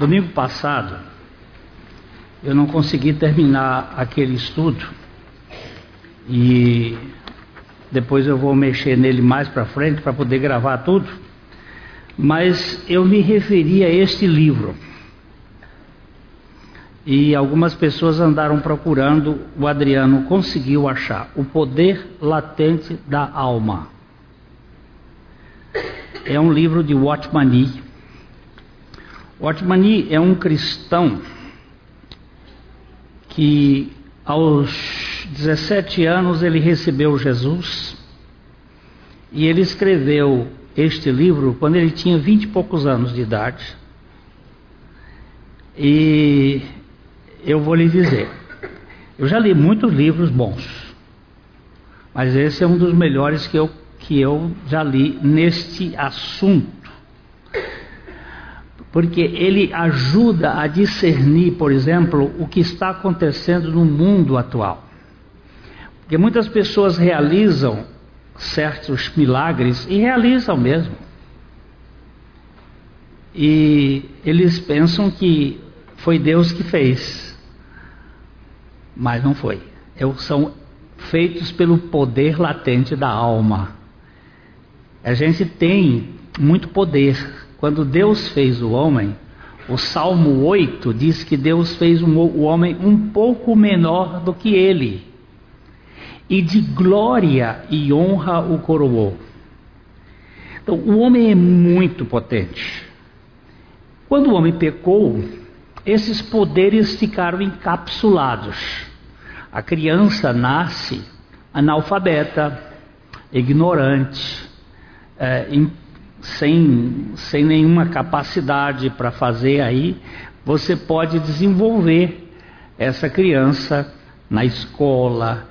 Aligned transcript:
Domingo 0.00 0.28
passado, 0.28 0.96
eu 2.42 2.54
não 2.54 2.66
consegui 2.66 3.12
terminar 3.12 3.92
aquele 3.98 4.34
estudo 4.34 4.82
e 6.26 6.96
depois 7.92 8.26
eu 8.26 8.38
vou 8.38 8.54
mexer 8.54 8.96
nele 8.96 9.20
mais 9.20 9.46
para 9.48 9.66
frente 9.66 10.00
para 10.00 10.14
poder 10.14 10.38
gravar 10.38 10.78
tudo. 10.78 11.06
Mas 12.16 12.82
eu 12.88 13.04
me 13.04 13.20
referi 13.20 13.84
a 13.84 13.90
este 13.90 14.26
livro. 14.26 14.74
E 17.04 17.34
algumas 17.34 17.74
pessoas 17.74 18.20
andaram 18.20 18.58
procurando, 18.58 19.38
o 19.54 19.66
Adriano 19.66 20.22
conseguiu 20.22 20.88
achar 20.88 21.30
O 21.36 21.44
Poder 21.44 22.16
Latente 22.22 22.98
da 23.06 23.30
Alma. 23.30 23.88
É 26.24 26.40
um 26.40 26.50
livro 26.50 26.82
de 26.82 26.94
Watchmani. 26.94 27.89
Watchmani 29.40 30.06
é 30.10 30.20
um 30.20 30.34
cristão 30.34 31.22
que 33.30 33.90
aos 34.22 35.26
17 35.30 36.04
anos 36.04 36.42
ele 36.42 36.58
recebeu 36.58 37.16
Jesus 37.16 37.96
e 39.32 39.46
ele 39.46 39.62
escreveu 39.62 40.46
este 40.76 41.10
livro 41.10 41.56
quando 41.58 41.76
ele 41.76 41.90
tinha 41.90 42.18
vinte 42.18 42.44
e 42.44 42.48
poucos 42.48 42.86
anos 42.86 43.14
de 43.14 43.22
idade. 43.22 43.64
E 45.76 46.60
eu 47.42 47.60
vou 47.60 47.74
lhe 47.74 47.88
dizer, 47.88 48.28
eu 49.18 49.26
já 49.26 49.38
li 49.38 49.54
muitos 49.54 49.90
livros 49.90 50.28
bons, 50.28 50.94
mas 52.12 52.36
esse 52.36 52.62
é 52.62 52.66
um 52.66 52.76
dos 52.76 52.92
melhores 52.92 53.46
que 53.46 53.56
eu, 53.56 53.70
que 54.00 54.20
eu 54.20 54.50
já 54.66 54.82
li 54.82 55.18
neste 55.22 55.96
assunto. 55.96 56.79
Porque 58.92 59.20
ele 59.20 59.72
ajuda 59.72 60.60
a 60.60 60.66
discernir, 60.66 61.52
por 61.52 61.70
exemplo, 61.70 62.32
o 62.38 62.48
que 62.48 62.60
está 62.60 62.90
acontecendo 62.90 63.70
no 63.70 63.84
mundo 63.84 64.36
atual. 64.36 64.84
Porque 66.00 66.18
muitas 66.18 66.48
pessoas 66.48 66.98
realizam 66.98 67.84
certos 68.36 69.14
milagres 69.16 69.86
e 69.88 69.98
realizam 69.98 70.56
mesmo. 70.56 70.94
E 73.32 74.06
eles 74.24 74.58
pensam 74.58 75.08
que 75.08 75.60
foi 75.98 76.18
Deus 76.18 76.50
que 76.50 76.64
fez, 76.64 77.38
mas 78.96 79.22
não 79.22 79.34
foi. 79.34 79.62
São 80.16 80.52
feitos 80.96 81.52
pelo 81.52 81.78
poder 81.78 82.40
latente 82.40 82.96
da 82.96 83.08
alma. 83.08 83.76
A 85.04 85.14
gente 85.14 85.44
tem 85.44 86.14
muito 86.40 86.68
poder. 86.68 87.39
Quando 87.60 87.84
Deus 87.84 88.28
fez 88.28 88.62
o 88.62 88.70
homem, 88.70 89.14
o 89.68 89.76
Salmo 89.76 90.46
8 90.46 90.94
diz 90.94 91.22
que 91.22 91.36
Deus 91.36 91.76
fez 91.76 92.02
o 92.02 92.40
homem 92.40 92.74
um 92.82 93.10
pouco 93.10 93.54
menor 93.54 94.20
do 94.20 94.32
que 94.32 94.54
ele 94.54 95.06
e 96.28 96.40
de 96.40 96.62
glória 96.62 97.64
e 97.68 97.92
honra 97.92 98.40
o 98.40 98.58
coroou. 98.60 99.18
Então, 100.62 100.74
o 100.74 101.00
homem 101.00 101.30
é 101.30 101.34
muito 101.34 102.06
potente. 102.06 102.82
Quando 104.08 104.30
o 104.30 104.34
homem 104.34 104.54
pecou, 104.54 105.22
esses 105.84 106.22
poderes 106.22 106.98
ficaram 106.98 107.42
encapsulados. 107.42 108.56
A 109.52 109.60
criança 109.60 110.32
nasce 110.32 111.04
analfabeta, 111.52 112.58
ignorante, 113.32 114.48
é, 115.18 115.48
sem, 116.20 117.12
sem 117.14 117.44
nenhuma 117.44 117.86
capacidade 117.86 118.90
para 118.90 119.10
fazer 119.10 119.60
aí, 119.60 119.96
você 120.44 120.76
pode 120.76 121.18
desenvolver 121.18 122.28
essa 122.78 123.08
criança 123.08 123.92
na 124.28 124.44
escola, 124.44 125.48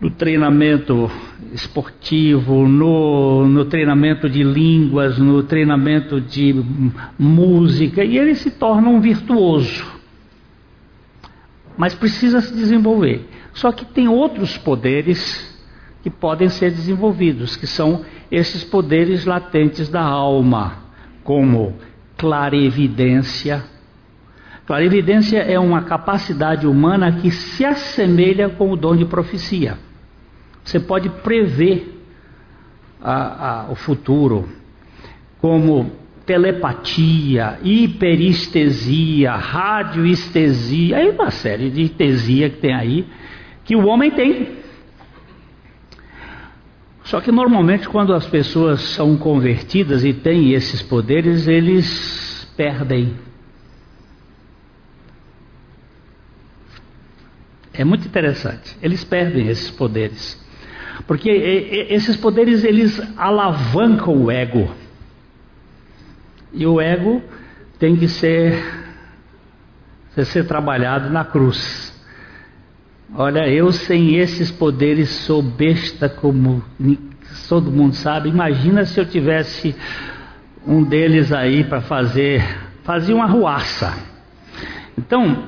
no 0.00 0.10
treinamento 0.10 1.10
esportivo, 1.52 2.66
no, 2.66 3.46
no 3.46 3.64
treinamento 3.66 4.28
de 4.28 4.42
línguas, 4.42 5.18
no 5.18 5.42
treinamento 5.44 6.20
de 6.20 6.54
música, 7.18 8.04
e 8.04 8.18
ele 8.18 8.34
se 8.34 8.50
torna 8.50 8.88
um 8.88 9.00
virtuoso. 9.00 9.84
Mas 11.76 11.94
precisa 11.94 12.40
se 12.40 12.52
desenvolver. 12.52 13.28
Só 13.54 13.70
que 13.70 13.84
tem 13.84 14.08
outros 14.08 14.58
poderes 14.58 15.51
que 16.02 16.10
podem 16.10 16.48
ser 16.48 16.70
desenvolvidos, 16.70 17.56
que 17.56 17.66
são 17.66 18.04
esses 18.30 18.64
poderes 18.64 19.24
latentes 19.24 19.88
da 19.88 20.02
alma, 20.02 20.78
como 21.22 21.74
clarevidência, 22.16 23.64
Clarividência 24.66 25.38
é 25.40 25.58
uma 25.58 25.82
capacidade 25.82 26.66
humana 26.66 27.12
que 27.20 27.30
se 27.30 27.64
assemelha 27.64 28.48
com 28.48 28.70
o 28.70 28.76
dom 28.76 28.96
de 28.96 29.04
profecia. 29.04 29.76
Você 30.64 30.78
pode 30.78 31.08
prever 31.08 32.00
a, 33.00 33.64
a, 33.64 33.70
o 33.72 33.74
futuro, 33.74 34.48
como 35.40 35.90
telepatia, 36.24 37.58
hiperestesia, 37.64 39.32
radioestesia, 39.32 40.98
aí 40.98 41.10
uma 41.10 41.32
série 41.32 41.68
de 41.68 41.82
estesia 41.82 42.48
que 42.48 42.58
tem 42.58 42.72
aí, 42.72 43.04
que 43.64 43.74
o 43.74 43.86
homem 43.86 44.12
tem. 44.12 44.61
Só 47.12 47.20
que 47.20 47.30
normalmente 47.30 47.90
quando 47.90 48.14
as 48.14 48.26
pessoas 48.26 48.80
são 48.80 49.18
convertidas 49.18 50.02
e 50.02 50.14
têm 50.14 50.54
esses 50.54 50.80
poderes, 50.80 51.46
eles 51.46 52.50
perdem. 52.56 53.14
É 57.70 57.84
muito 57.84 58.08
interessante. 58.08 58.78
Eles 58.80 59.04
perdem 59.04 59.48
esses 59.48 59.70
poderes. 59.70 60.42
Porque 61.06 61.28
esses 61.90 62.16
poderes 62.16 62.64
eles 62.64 62.98
alavancam 63.14 64.16
o 64.16 64.30
ego. 64.30 64.74
E 66.50 66.66
o 66.66 66.80
ego 66.80 67.22
tem 67.78 67.94
que 67.94 68.08
ser, 68.08 68.58
ser 70.24 70.46
trabalhado 70.46 71.10
na 71.10 71.26
cruz. 71.26 71.91
Olha, 73.14 73.46
eu 73.46 73.70
sem 73.72 74.16
esses 74.16 74.50
poderes 74.50 75.10
sou 75.10 75.42
besta 75.42 76.08
como 76.08 76.64
todo 77.46 77.70
mundo 77.70 77.94
sabe. 77.94 78.30
Imagina 78.30 78.86
se 78.86 78.98
eu 78.98 79.04
tivesse 79.04 79.76
um 80.66 80.82
deles 80.82 81.30
aí 81.30 81.62
para 81.62 81.82
fazer, 81.82 82.42
fazer 82.82 83.12
uma 83.12 83.26
ruaça. 83.26 83.94
Então, 84.96 85.44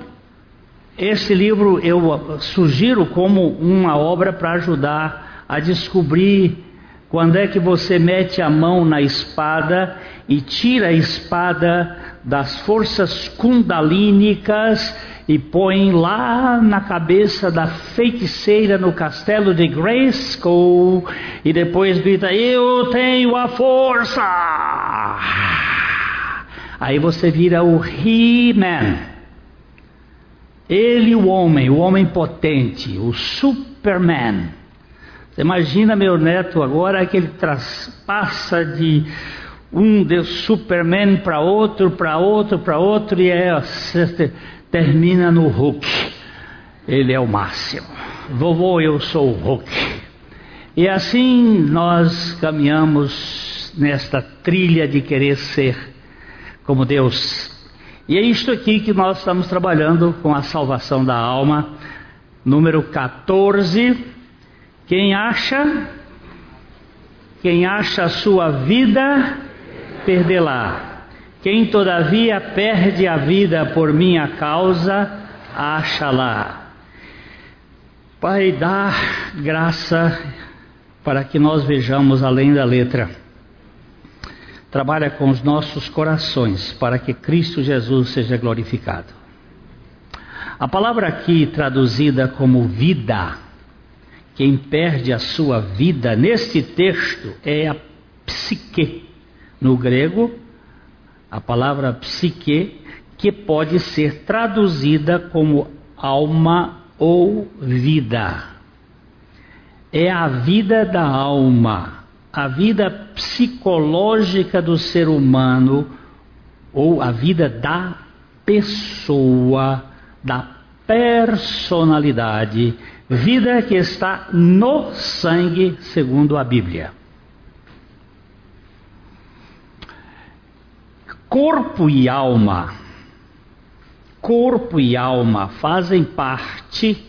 esse 0.99 1.33
livro 1.33 1.79
eu 1.79 2.39
sugiro 2.41 3.07
como 3.07 3.49
uma 3.49 3.97
obra 3.97 4.31
para 4.31 4.53
ajudar 4.53 5.45
a 5.49 5.59
descobrir 5.59 6.63
quando 7.09 7.37
é 7.37 7.47
que 7.47 7.59
você 7.59 7.99
mete 7.99 8.43
a 8.43 8.51
mão 8.51 8.85
na 8.85 9.01
espada 9.01 9.97
e 10.29 10.43
tira 10.43 10.89
a 10.89 10.93
espada 10.93 11.97
das 12.23 12.61
forças 12.61 13.27
kundalínicas 13.29 14.95
e 15.27 15.39
põe 15.39 15.91
lá 15.91 16.61
na 16.61 16.83
cabeça 16.83 17.51
da 17.51 17.67
feiticeira 17.67 18.77
no 18.77 18.93
castelo 18.93 19.55
de 19.55 19.67
Grayskull 19.67 21.07
e 21.45 21.53
depois 21.53 21.99
grita: 21.99 22.33
Eu 22.33 22.91
tenho 22.91 23.34
a 23.34 23.49
força! 23.49 24.23
Aí 26.79 26.99
você 26.99 27.31
vira 27.31 27.63
o 27.65 27.83
He-Man. 27.83 28.99
Ele, 30.69 31.15
o 31.15 31.27
homem, 31.29 31.71
o 31.71 31.77
homem 31.77 32.07
potente, 32.07 32.99
o 32.99 33.13
Superman. 33.13 34.49
Você 35.31 35.41
imagina 35.41 35.97
meu 35.97 36.19
neto 36.19 36.63
agora 36.63 37.05
que 37.07 37.17
ele 37.17 37.31
passa 38.07 38.65
de 38.65 39.05
um 39.73 40.05
de 40.05 40.23
Superman 40.23 41.17
para 41.17 41.41
outro, 41.41 41.91
para 41.91 42.17
outro, 42.19 42.59
para 42.61 42.79
outro 42.79 43.21
e 43.21 43.31
é, 43.31 43.51
termina 44.74 45.30
no 45.30 45.47
Hulk. 45.47 45.86
Ele 46.88 47.12
é 47.12 47.21
o 47.21 47.28
máximo. 47.28 47.86
Vovô, 48.30 48.80
eu 48.80 48.98
sou 48.98 49.28
o 49.28 49.32
Hulk. 49.32 49.71
E 50.76 50.88
assim 50.88 51.60
nós 51.60 52.32
caminhamos 52.41 53.72
nesta 53.78 54.21
trilha 54.21 54.88
de 54.88 55.00
querer 55.00 55.36
ser 55.36 55.78
como 56.65 56.84
Deus. 56.84 57.53
E 58.09 58.18
é 58.18 58.21
isto 58.21 58.50
aqui 58.50 58.80
que 58.80 58.92
nós 58.92 59.18
estamos 59.18 59.47
trabalhando 59.47 60.12
com 60.21 60.34
a 60.34 60.42
salvação 60.42 61.04
da 61.04 61.16
alma, 61.16 61.74
número 62.44 62.82
14 62.82 63.97
quem 64.88 65.15
acha, 65.15 65.86
quem 67.41 67.65
acha 67.65 68.03
a 68.03 68.09
sua 68.09 68.50
vida, 68.50 69.38
perdê-la. 70.04 70.94
Quem 71.45 71.67
todavia 71.67 72.41
perde 72.41 73.07
a 73.07 73.19
vida 73.19 73.67
por 73.67 73.93
minha 73.93 74.29
causa, 74.29 75.13
acha-la. 75.55 76.71
Pai, 78.19 78.51
dá 78.53 78.91
graça 79.35 80.23
para 81.05 81.23
que 81.23 81.39
nós 81.39 81.63
vejamos 81.65 82.23
além 82.23 82.55
da 82.55 82.65
letra. 82.65 83.11
trabalha 84.71 85.11
com 85.11 85.29
os 85.29 85.43
nossos 85.43 85.87
corações 85.87 86.73
para 86.73 86.99
que 86.99 87.13
Cristo 87.13 87.63
Jesus 87.63 88.09
seja 88.09 88.39
glorificado. 88.39 89.13
A 90.59 90.67
palavra 90.67 91.09
aqui 91.09 91.45
traduzida 91.45 92.27
como 92.27 92.67
vida, 92.67 93.37
quem 94.35 94.57
perde 94.57 95.13
a 95.13 95.19
sua 95.19 95.61
vida 95.61 96.17
neste 96.17 96.63
texto 96.63 97.35
é 97.45 97.69
a 97.69 97.77
psique. 98.25 99.07
No 99.61 99.77
grego, 99.77 100.43
a 101.34 101.41
palavra 101.41 101.92
psique, 101.95 102.81
que 103.19 103.33
pode 103.33 103.78
ser 103.78 104.25
traduzida 104.25 105.19
como 105.19 105.69
alma 105.97 106.83
ou 106.98 107.48
vida. 107.60 108.45
É 109.92 110.10
a 110.10 110.28
vida 110.28 110.84
da 110.84 111.04
alma 111.07 112.04
a 112.34 112.48
vida 112.48 112.91
psicológica 113.15 114.60
do 114.60 114.77
ser 114.77 115.07
humano 115.07 115.86
ou 116.72 117.01
a 117.01 117.13
vida 117.13 117.48
da 117.48 117.95
pessoa, 118.45 119.84
da 120.22 120.48
personalidade, 120.84 122.75
vida 123.09 123.63
que 123.63 123.77
está 123.77 124.31
no 124.33 124.91
sangue, 124.95 125.77
segundo 125.81 126.36
a 126.36 126.42
Bíblia. 126.42 126.91
Corpo 131.28 131.88
e 131.91 132.09
alma, 132.09 132.74
corpo 134.21 134.78
e 134.78 134.97
alma 134.97 135.48
fazem 135.48 136.04
parte 136.04 137.04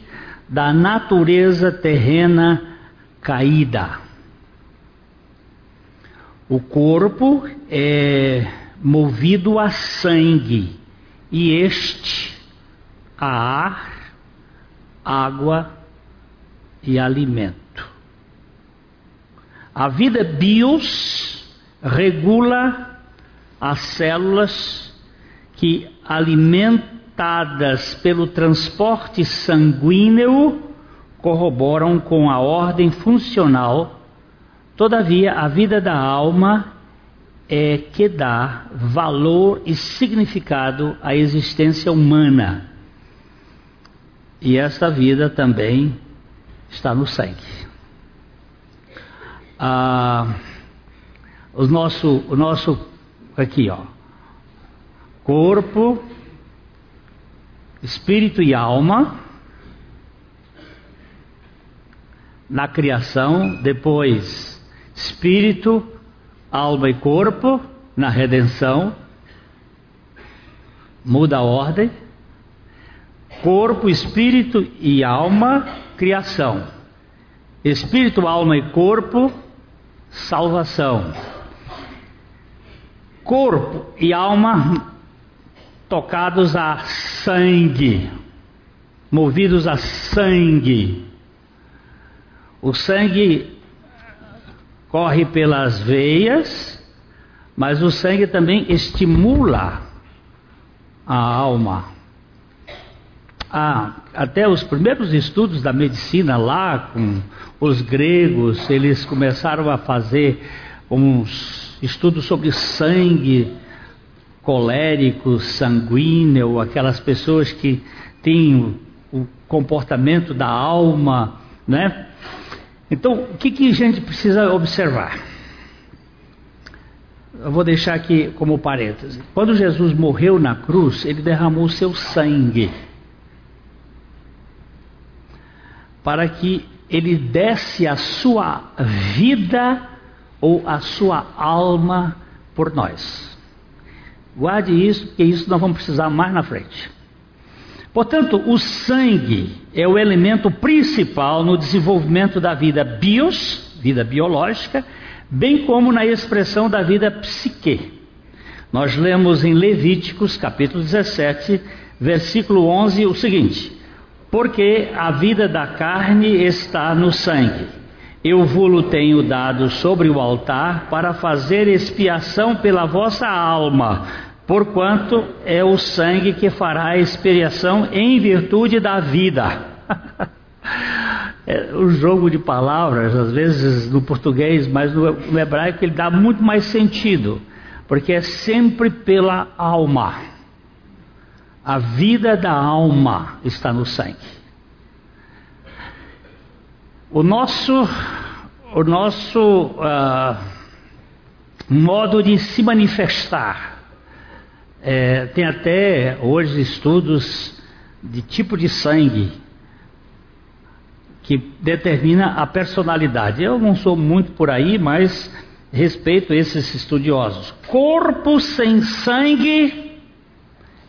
da 0.47 0.73
natureza 0.73 1.71
terrena 1.71 2.77
caída. 3.21 3.99
O 6.47 6.59
corpo 6.59 7.47
é 7.69 8.47
movido 8.81 9.57
a 9.57 9.69
sangue 9.69 10.79
e 11.31 11.51
este 11.53 12.37
a 13.17 13.27
ar, 13.27 14.13
água 15.03 15.71
e 16.83 16.99
alimento. 16.99 17.87
A 19.73 19.87
vida 19.89 20.23
bios 20.23 21.43
regula 21.81 22.94
as 23.71 23.79
células 23.79 24.93
que 25.53 25.87
alimentadas 26.05 27.95
pelo 27.95 28.27
transporte 28.27 29.23
sanguíneo 29.23 30.63
corroboram 31.19 31.99
com 31.99 32.29
a 32.29 32.39
ordem 32.39 32.91
funcional 32.91 33.95
Todavia, 34.75 35.33
a 35.33 35.47
vida 35.47 35.79
da 35.79 35.97
alma 35.97 36.73
é 37.47 37.77
que 37.77 38.09
dá 38.09 38.65
valor 38.73 39.61
e 39.65 39.73
significado 39.73 40.97
à 41.01 41.15
existência 41.15 41.91
humana. 41.91 42.69
E 44.41 44.57
esta 44.57 44.91
vida 44.91 45.29
também 45.29 45.97
está 46.69 46.93
no 46.93 47.07
sangue. 47.07 47.35
Ah, 49.57 50.35
o 51.53 51.65
nosso, 51.67 52.25
o 52.27 52.35
nosso 52.35 52.77
aqui, 53.37 53.69
ó, 53.69 53.79
corpo, 55.23 56.03
espírito 57.81 58.41
e 58.41 58.53
alma. 58.53 59.19
Na 62.49 62.67
criação, 62.67 63.61
depois 63.61 64.63
espírito, 64.93 65.85
alma 66.51 66.89
e 66.89 66.93
corpo. 66.93 67.59
Na 67.97 68.09
redenção, 68.09 68.93
muda 71.05 71.37
a 71.37 71.41
ordem, 71.41 71.89
corpo, 73.41 73.87
espírito 73.87 74.67
e 74.81 75.01
alma, 75.01 75.65
criação, 75.95 76.67
espírito, 77.63 78.27
alma 78.27 78.57
e 78.57 78.71
corpo, 78.71 79.31
salvação, 80.09 81.13
corpo 83.25 83.87
e 83.99 84.13
alma 84.13 84.93
tocados 85.89 86.55
a 86.55 86.77
sangue, 86.77 88.09
movidos 89.11 89.67
a 89.67 89.75
sangue. 89.75 91.05
O 92.61 92.73
sangue 92.73 93.59
corre 94.89 95.25
pelas 95.25 95.81
veias, 95.81 96.81
mas 97.57 97.81
o 97.81 97.91
sangue 97.91 98.27
também 98.27 98.65
estimula 98.69 99.81
a 101.05 101.15
alma. 101.17 101.85
Ah, 103.49 103.95
até 104.13 104.47
os 104.47 104.63
primeiros 104.63 105.13
estudos 105.13 105.61
da 105.61 105.73
medicina 105.73 106.37
lá 106.37 106.91
com 106.93 107.21
os 107.59 107.81
gregos, 107.81 108.69
eles 108.69 109.05
começaram 109.05 109.69
a 109.69 109.77
fazer 109.77 110.45
uns 110.89 111.64
estudos 111.85 112.25
sobre 112.25 112.51
sangue 112.51 113.53
colérico, 114.41 115.39
sanguíneo, 115.39 116.59
aquelas 116.59 116.99
pessoas 116.99 117.51
que 117.51 117.81
têm 118.21 118.79
o 119.11 119.27
comportamento 119.47 120.33
da 120.33 120.47
alma, 120.47 121.41
né? 121.67 122.07
Então, 122.89 123.13
o 123.13 123.37
que, 123.37 123.49
que 123.49 123.69
a 123.69 123.73
gente 123.73 124.01
precisa 124.01 124.53
observar? 124.53 125.19
Eu 127.39 127.51
vou 127.51 127.63
deixar 127.63 127.95
aqui 127.95 128.31
como 128.35 128.57
parêntese. 128.59 129.19
Quando 129.33 129.55
Jesus 129.55 129.93
morreu 129.93 130.39
na 130.39 130.55
cruz, 130.55 131.05
ele 131.05 131.21
derramou 131.21 131.67
seu 131.67 131.93
sangue 131.93 132.69
para 136.03 136.29
que 136.29 136.63
ele 136.87 137.15
desse 137.15 137.87
a 137.87 137.95
sua 137.95 138.71
vida 139.15 139.94
ou 140.45 140.61
a 140.63 140.79
sua 140.79 141.25
alma 141.35 142.17
por 142.53 142.71
nós. 142.71 143.35
Guarde 144.37 144.71
isso, 144.71 145.07
porque 145.07 145.23
isso 145.23 145.49
nós 145.49 145.59
vamos 145.59 145.77
precisar 145.77 146.07
mais 146.07 146.31
na 146.31 146.43
frente. 146.43 146.91
Portanto, 147.91 148.39
o 148.45 148.55
sangue 148.59 149.55
é 149.73 149.87
o 149.87 149.97
elemento 149.97 150.51
principal 150.51 151.43
no 151.43 151.57
desenvolvimento 151.57 152.39
da 152.39 152.53
vida 152.53 152.83
bios, 152.83 153.75
vida 153.81 154.03
biológica, 154.03 154.85
bem 155.31 155.65
como 155.65 155.91
na 155.91 156.05
expressão 156.05 156.69
da 156.69 156.83
vida 156.83 157.09
psique. 157.09 157.93
Nós 158.71 158.95
lemos 158.95 159.43
em 159.43 159.55
Levíticos, 159.55 160.37
capítulo 160.37 160.83
17, 160.83 161.59
versículo 161.99 162.67
11, 162.67 163.07
o 163.07 163.15
seguinte: 163.15 163.71
Porque 164.29 164.89
a 164.95 165.09
vida 165.09 165.47
da 165.47 165.65
carne 165.65 166.43
está 166.43 166.93
no 166.93 167.11
sangue. 167.11 167.84
Eu 168.27 168.43
vou-lo 168.43 168.89
tenho 168.89 169.21
dado 169.21 169.69
sobre 169.69 170.09
o 170.09 170.19
altar 170.19 170.87
para 170.89 171.13
fazer 171.13 171.67
expiação 171.67 172.55
pela 172.55 172.85
vossa 172.85 173.27
alma 173.27 174.25
porquanto 174.47 175.23
é 175.45 175.63
o 175.63 175.77
sangue 175.77 176.33
que 176.33 176.49
fará 176.49 176.97
expiação 176.97 177.87
em 177.91 178.19
virtude 178.19 178.79
da 178.79 178.99
vida. 178.99 179.65
é, 181.47 181.73
o 181.73 181.89
jogo 181.89 182.29
de 182.29 182.37
palavras, 182.37 183.15
às 183.15 183.31
vezes 183.31 183.91
no 183.91 184.01
português, 184.01 184.67
mas 184.67 184.93
no 184.93 185.39
hebraico 185.39 185.83
ele 185.83 185.93
dá 185.93 186.11
muito 186.11 186.43
mais 186.43 186.65
sentido, 186.65 187.41
porque 187.87 188.13
é 188.13 188.21
sempre 188.21 188.89
pela 188.89 189.47
alma. 189.57 190.15
A 191.63 191.79
vida 191.79 192.37
da 192.37 192.51
alma 192.51 193.39
está 193.43 193.73
no 193.73 193.85
sangue. 193.85 194.34
O 197.15 197.23
nosso, 197.23 197.71
o 198.73 198.83
nosso 198.83 199.39
uh, 199.39 200.37
modo 201.69 202.21
de 202.21 202.37
se 202.37 202.61
manifestar 202.61 203.79
é, 204.81 205.25
tem 205.27 205.45
até 205.45 206.17
hoje 206.21 206.59
estudos 206.59 207.57
de 208.03 208.21
tipo 208.21 208.57
de 208.57 208.67
sangue 208.67 209.31
que 211.23 211.37
determina 211.61 212.33
a 212.33 212.45
personalidade. 212.45 213.41
Eu 213.41 213.57
não 213.59 213.77
sou 213.77 213.95
muito 213.95 214.33
por 214.33 214.49
aí, 214.49 214.77
mas 214.77 215.33
respeito 215.71 216.33
esses 216.33 216.75
estudiosos. 216.75 217.49
Corpo 217.69 218.41
sem 218.41 218.81
sangue 218.81 220.01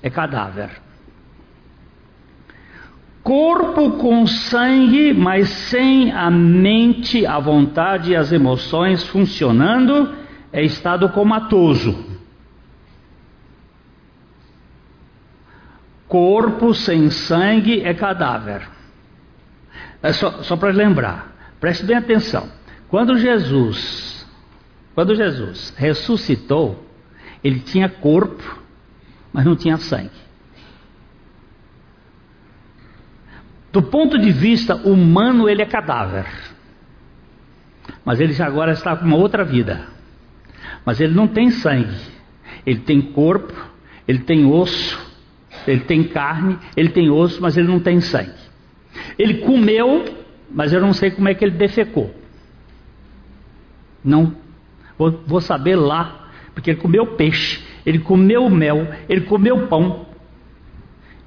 é 0.03 0.11
cadáver. 0.11 0.86
Corpo 3.27 3.99
com 3.99 4.25
sangue, 4.25 5.13
mas 5.13 5.49
sem 5.49 6.13
a 6.13 6.31
mente, 6.31 7.27
a 7.27 7.41
vontade 7.41 8.13
e 8.13 8.17
as 8.17 8.31
emoções 8.31 9.03
funcionando, 9.03 10.15
é 10.53 10.63
estado 10.63 11.09
comatoso. 11.09 12.07
Corpo 16.07 16.73
sem 16.73 17.11
sangue 17.11 17.81
é 17.81 17.93
cadáver. 17.93 18.63
É 20.01 20.13
só, 20.13 20.45
só 20.45 20.57
para 20.57 20.71
lembrar, 20.71 21.35
preste 21.59 21.85
bem 21.85 21.97
atenção. 21.97 22.49
Quando 22.89 23.19
Jesus 23.19 24.25
Quando 24.95 25.17
Jesus 25.17 25.75
ressuscitou, 25.77 26.87
ele 27.43 27.59
tinha 27.59 27.89
corpo, 27.89 28.63
mas 29.33 29.45
não 29.45 29.57
tinha 29.57 29.79
sangue. 29.79 30.26
Do 33.77 33.83
ponto 33.83 34.17
de 34.17 34.33
vista 34.33 34.75
humano, 34.75 35.51
ele 35.51 35.61
é 35.61 35.67
cadáver. 35.67 36.25
Mas 38.03 38.19
ele 38.19 38.35
agora 38.43 38.73
está 38.73 38.97
com 38.97 39.05
uma 39.05 39.19
outra 39.19 39.45
vida. 39.45 39.89
Mas 40.83 40.99
ele 40.99 41.13
não 41.13 41.29
tem 41.29 41.51
sangue. 41.51 41.95
Ele 42.65 42.81
tem 42.81 43.03
corpo, 43.03 43.53
ele 44.09 44.21
tem 44.21 44.47
osso, 44.47 44.99
ele 45.67 45.81
tem 45.81 46.05
carne, 46.05 46.59
ele 46.75 46.89
tem 46.89 47.11
osso, 47.11 47.39
mas 47.43 47.55
ele 47.59 47.69
não 47.69 47.79
tem 47.79 48.01
sangue. 48.01 48.33
Ele 49.19 49.43
comeu, 49.43 50.07
mas 50.51 50.73
eu 50.73 50.81
não 50.81 50.95
sei 50.95 51.11
como 51.11 51.29
é 51.29 51.35
que 51.35 51.45
ele 51.45 51.59
defecou. 51.59 52.15
Não, 54.03 54.35
vou, 54.97 55.23
vou 55.27 55.41
saber 55.43 55.77
lá, 55.77 56.31
porque 56.55 56.71
ele 56.71 56.81
comeu 56.81 57.09
peixe, 57.09 57.63
ele 57.85 57.99
comeu 57.99 58.49
mel, 58.49 58.89
ele 59.07 59.21
comeu 59.21 59.67
pão, 59.67 60.06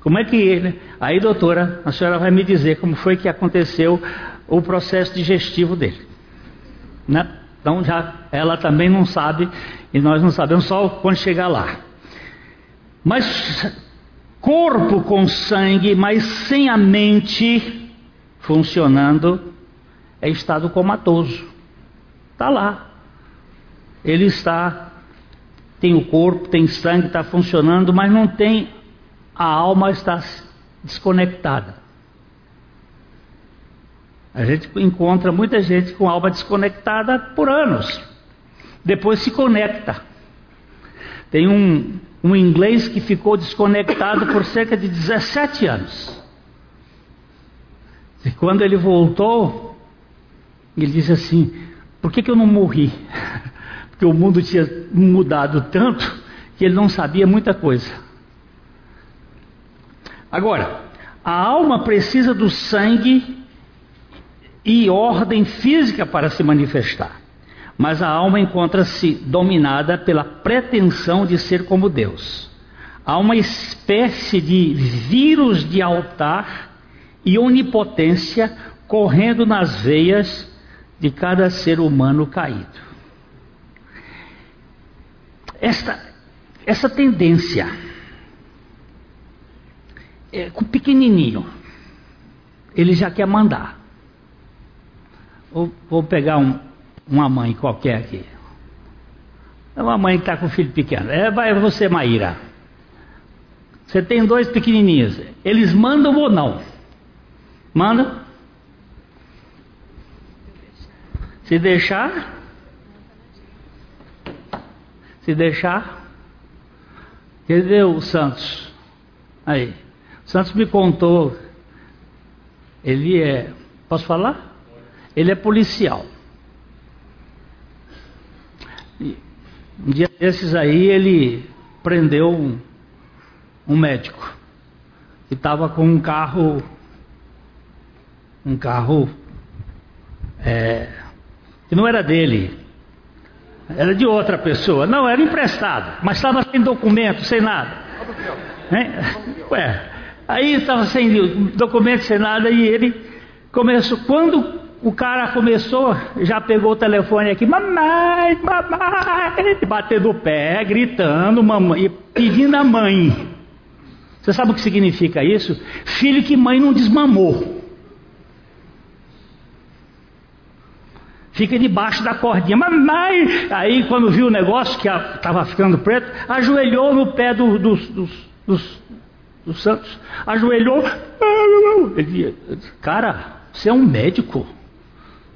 como 0.10 0.18
é 0.18 0.24
que 0.24 0.36
ele. 0.36 0.82
Aí, 1.00 1.20
doutora, 1.20 1.84
a 1.86 1.92
senhora 1.92 2.18
vai 2.18 2.32
me 2.32 2.44
dizer 2.44 2.80
como 2.80 2.96
foi 2.96 3.16
que 3.16 3.30
aconteceu 3.30 4.02
o 4.48 4.60
processo 4.60 5.14
digestivo 5.14 5.76
dele. 5.76 6.02
Né? 7.08 7.30
Então, 7.62 7.84
já 7.84 8.16
ela 8.32 8.58
também 8.58 8.90
não 8.90 9.06
sabe, 9.06 9.48
e 9.94 10.02
nós 10.02 10.20
não 10.20 10.32
sabemos 10.32 10.66
só 10.66 10.90
quando 10.90 11.18
chegar 11.18 11.48
lá. 11.48 11.76
Mas 13.04 13.72
corpo 14.42 15.04
com 15.04 15.28
sangue, 15.28 15.94
mas 15.94 16.24
sem 16.24 16.70
a 16.70 16.76
mente 16.76 17.92
funcionando, 18.40 19.54
é 20.20 20.28
estado 20.28 20.72
comatoso. 20.72 21.48
Está 22.32 22.50
lá. 22.50 22.90
Ele 24.04 24.26
está, 24.26 24.92
tem 25.80 25.94
o 25.94 26.06
corpo, 26.06 26.48
tem 26.48 26.66
sangue, 26.66 27.06
está 27.06 27.24
funcionando, 27.24 27.94
mas 27.94 28.12
não 28.12 28.26
tem 28.26 28.79
a 29.40 29.46
alma 29.46 29.90
está 29.90 30.22
desconectada. 30.84 31.76
A 34.34 34.44
gente 34.44 34.70
encontra 34.76 35.32
muita 35.32 35.62
gente 35.62 35.94
com 35.94 36.10
alma 36.10 36.30
desconectada 36.30 37.18
por 37.38 37.48
anos. 37.50 38.04
Depois 38.84 39.20
se 39.20 39.32
conecta. 39.32 40.02
Tem 41.32 41.48
um, 41.48 42.00
um 42.22 42.36
inglês 42.36 42.90
que 42.90 43.00
ficou 43.00 43.38
desconectado 43.38 44.28
por 44.28 44.44
cerca 44.44 44.76
de 44.76 44.90
17 44.90 45.68
anos. 45.68 46.22
E 48.26 48.32
quando 48.32 48.62
ele 48.62 48.76
voltou, 48.76 49.80
ele 50.76 50.92
disse 50.92 51.14
assim: 51.14 51.54
Por 52.02 52.12
que, 52.12 52.22
que 52.22 52.30
eu 52.30 52.36
não 52.36 52.46
morri? 52.46 52.92
Porque 53.92 54.06
o 54.06 54.14
mundo 54.14 54.42
tinha 54.42 54.68
mudado 54.92 55.62
tanto 55.72 56.24
que 56.58 56.66
ele 56.66 56.76
não 56.76 56.90
sabia 56.90 57.26
muita 57.26 57.54
coisa. 57.54 58.09
Agora, 60.32 60.82
a 61.24 61.32
alma 61.32 61.84
precisa 61.84 62.34
do 62.34 62.50
sangue 62.50 63.38
e 64.64 64.90
ordem 64.90 65.46
física 65.46 66.06
para 66.06 66.30
se 66.30 66.44
manifestar. 66.44 67.20
Mas 67.78 68.02
a 68.02 68.10
alma 68.10 68.40
encontra-se 68.40 69.16
dominada 69.16 69.98
pela 69.98 70.24
pretensão 70.24 71.26
de 71.26 71.38
ser 71.38 71.66
como 71.66 71.90
Deus. 71.90 72.50
Há 73.06 73.18
uma 73.18 73.36
espécie 73.36 74.40
de 74.42 74.74
vírus 74.74 75.68
de 75.68 75.82
altar 75.82 76.70
e 77.26 77.40
onipotência 77.40 78.56
correndo 78.88 79.46
nas 79.46 79.82
veias 79.82 80.48
de 81.00 81.10
cada 81.10 81.50
ser 81.50 81.80
humano 81.80 82.28
caído. 82.28 82.90
Esta, 85.62 86.00
essa 86.66 86.90
tendência 86.90 87.68
é, 90.32 90.50
com 90.50 90.64
pequenininho, 90.64 91.46
ele 92.76 92.94
já 92.94 93.10
quer 93.10 93.26
mandar. 93.26 93.80
Vou, 95.52 95.72
vou 95.90 96.04
pegar 96.04 96.38
um, 96.38 96.60
uma 97.08 97.28
mãe 97.28 97.54
qualquer 97.54 97.98
aqui. 97.98 98.24
É 99.76 99.82
uma 99.82 99.98
mãe 99.98 100.18
que 100.18 100.24
está 100.24 100.38
com 100.38 100.50
filho 100.50 100.72
pequeno. 100.72 101.10
É, 101.10 101.32
vai 101.32 101.54
você, 101.60 101.88
Maíra. 101.88 102.38
Você 103.86 104.04
tem 104.04 104.26
dois 104.26 104.48
pequenininhos. 104.50 105.20
Eles 105.44 105.74
mandam 105.74 106.16
ou 106.16 106.30
não? 106.30 106.62
Manda? 107.74 108.24
Se 111.44 111.58
deixar? 111.58 112.36
Se 115.22 115.34
deixar? 115.34 116.06
Cadê 117.48 117.82
o 117.84 118.00
Santos? 118.00 118.72
Aí. 119.44 119.74
Santos 120.30 120.54
me 120.54 120.68
contou, 120.68 121.36
ele 122.84 123.20
é, 123.20 123.52
posso 123.88 124.06
falar? 124.06 124.54
Ele 125.16 125.32
é 125.32 125.36
policial. 125.36 126.06
E 129.02 129.18
um 129.84 129.90
dia 129.90 130.08
desses 130.20 130.54
aí 130.54 130.86
ele 130.86 131.50
prendeu 131.82 132.30
um, 132.30 132.60
um 133.68 133.76
médico 133.76 134.38
que 135.28 135.34
estava 135.34 135.68
com 135.68 135.84
um 135.84 136.00
carro, 136.00 136.62
um 138.46 138.56
carro 138.56 139.10
é, 140.46 140.90
que 141.68 141.76
não 141.76 141.88
era 141.88 142.04
dele, 142.04 142.56
era 143.68 143.96
de 143.96 144.06
outra 144.06 144.38
pessoa, 144.38 144.86
não 144.86 145.10
era 145.10 145.20
emprestado, 145.20 146.04
mas 146.04 146.18
estava 146.18 146.44
sem 146.44 146.62
documento, 146.62 147.24
sem 147.24 147.42
nada. 147.42 147.80
Hein? 148.72 148.92
Ué, 149.50 149.99
Aí 150.30 150.54
estava 150.54 150.86
sem 150.86 151.12
documento, 151.56 152.04
sem 152.04 152.20
nada, 152.20 152.52
e 152.52 152.62
ele 152.62 152.94
começou. 153.52 153.98
Quando 154.06 154.60
o 154.80 154.92
cara 154.92 155.30
começou, 155.30 155.98
já 156.18 156.40
pegou 156.40 156.74
o 156.74 156.76
telefone 156.76 157.32
aqui, 157.32 157.48
mamãe, 157.48 158.38
mamãe, 158.44 159.66
batendo 159.68 160.12
o 160.12 160.14
pé, 160.14 160.64
gritando, 160.64 161.42
mamãe, 161.42 161.90
pedindo 162.14 162.56
a 162.56 162.64
mãe. 162.64 163.12
Você 164.22 164.32
sabe 164.32 164.52
o 164.52 164.54
que 164.54 164.62
significa 164.62 165.24
isso? 165.24 165.60
Filho 165.84 166.22
que 166.22 166.38
mãe 166.38 166.60
não 166.60 166.74
desmamou. 166.74 167.64
Fica 171.32 171.58
debaixo 171.58 172.04
da 172.04 172.14
cordinha, 172.14 172.56
mamãe. 172.56 173.48
Aí 173.50 173.84
quando 173.86 174.12
viu 174.12 174.28
o 174.28 174.32
negócio 174.32 174.78
que 174.78 174.88
estava 174.88 175.44
ficando 175.46 175.80
preto, 175.80 176.08
ajoelhou 176.28 176.94
no 176.94 177.14
pé 177.14 177.34
do, 177.34 177.58
dos, 177.58 177.90
dos, 177.90 178.30
dos 178.46 178.80
dos 179.46 179.62
Santos, 179.62 180.00
ajoelhou. 180.26 180.84
Ele 181.96 182.34
disse, 182.58 182.72
cara, 182.82 183.40
você 183.52 183.70
é 183.70 183.74
um 183.74 183.86
médico. 183.86 184.46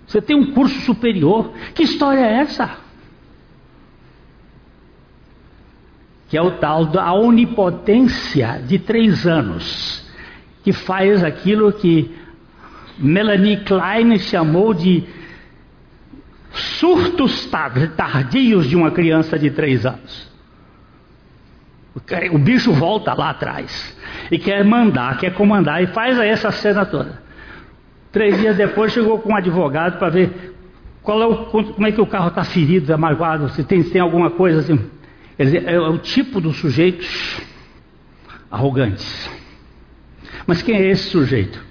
Você 0.07 0.21
tem 0.21 0.35
um 0.35 0.53
curso 0.53 0.79
superior. 0.81 1.51
Que 1.73 1.83
história 1.83 2.19
é 2.19 2.39
essa? 2.39 2.77
Que 6.29 6.37
é 6.37 6.41
o 6.41 6.51
tal 6.51 6.85
da 6.85 7.13
onipotência 7.13 8.61
de 8.65 8.79
três 8.79 9.27
anos, 9.27 10.09
que 10.63 10.71
faz 10.71 11.23
aquilo 11.23 11.71
que 11.73 12.15
Melanie 12.97 13.57
Klein 13.57 14.17
chamou 14.19 14.73
de 14.73 15.03
surtos 16.51 17.49
tardios 17.95 18.67
de 18.67 18.75
uma 18.75 18.91
criança 18.91 19.37
de 19.37 19.49
três 19.49 19.85
anos. 19.85 20.32
O 22.31 22.37
bicho 22.39 22.71
volta 22.73 23.13
lá 23.13 23.29
atrás 23.29 23.95
e 24.31 24.39
quer 24.39 24.65
mandar, 24.65 25.17
quer 25.19 25.33
comandar 25.33 25.83
e 25.83 25.87
faz 25.87 26.17
essa 26.19 26.51
cena 26.51 26.85
toda. 26.85 27.21
Três 28.11 28.37
dias 28.39 28.57
depois 28.57 28.91
chegou 28.91 29.19
com 29.19 29.31
um 29.31 29.35
advogado 29.35 29.99
para 29.99 30.09
ver 30.09 30.55
qual 31.03 31.21
é 31.21 31.27
o, 31.27 31.45
como 31.45 31.85
é 31.85 31.91
que 31.91 32.01
o 32.01 32.07
carro 32.07 32.29
está 32.29 32.43
ferido, 32.43 32.97
magoado, 32.97 33.49
se 33.49 33.63
tem, 33.63 33.83
tem 33.83 34.01
alguma 34.01 34.31
coisa 34.31 34.59
assim. 34.59 34.89
É, 35.37 35.73
é 35.73 35.79
o 35.79 35.97
tipo 35.97 36.41
dos 36.41 36.57
sujeitos 36.57 37.41
arrogantes. 38.49 39.29
Mas 40.47 40.61
quem 40.61 40.75
é 40.75 40.89
esse 40.89 41.09
sujeito? 41.09 41.63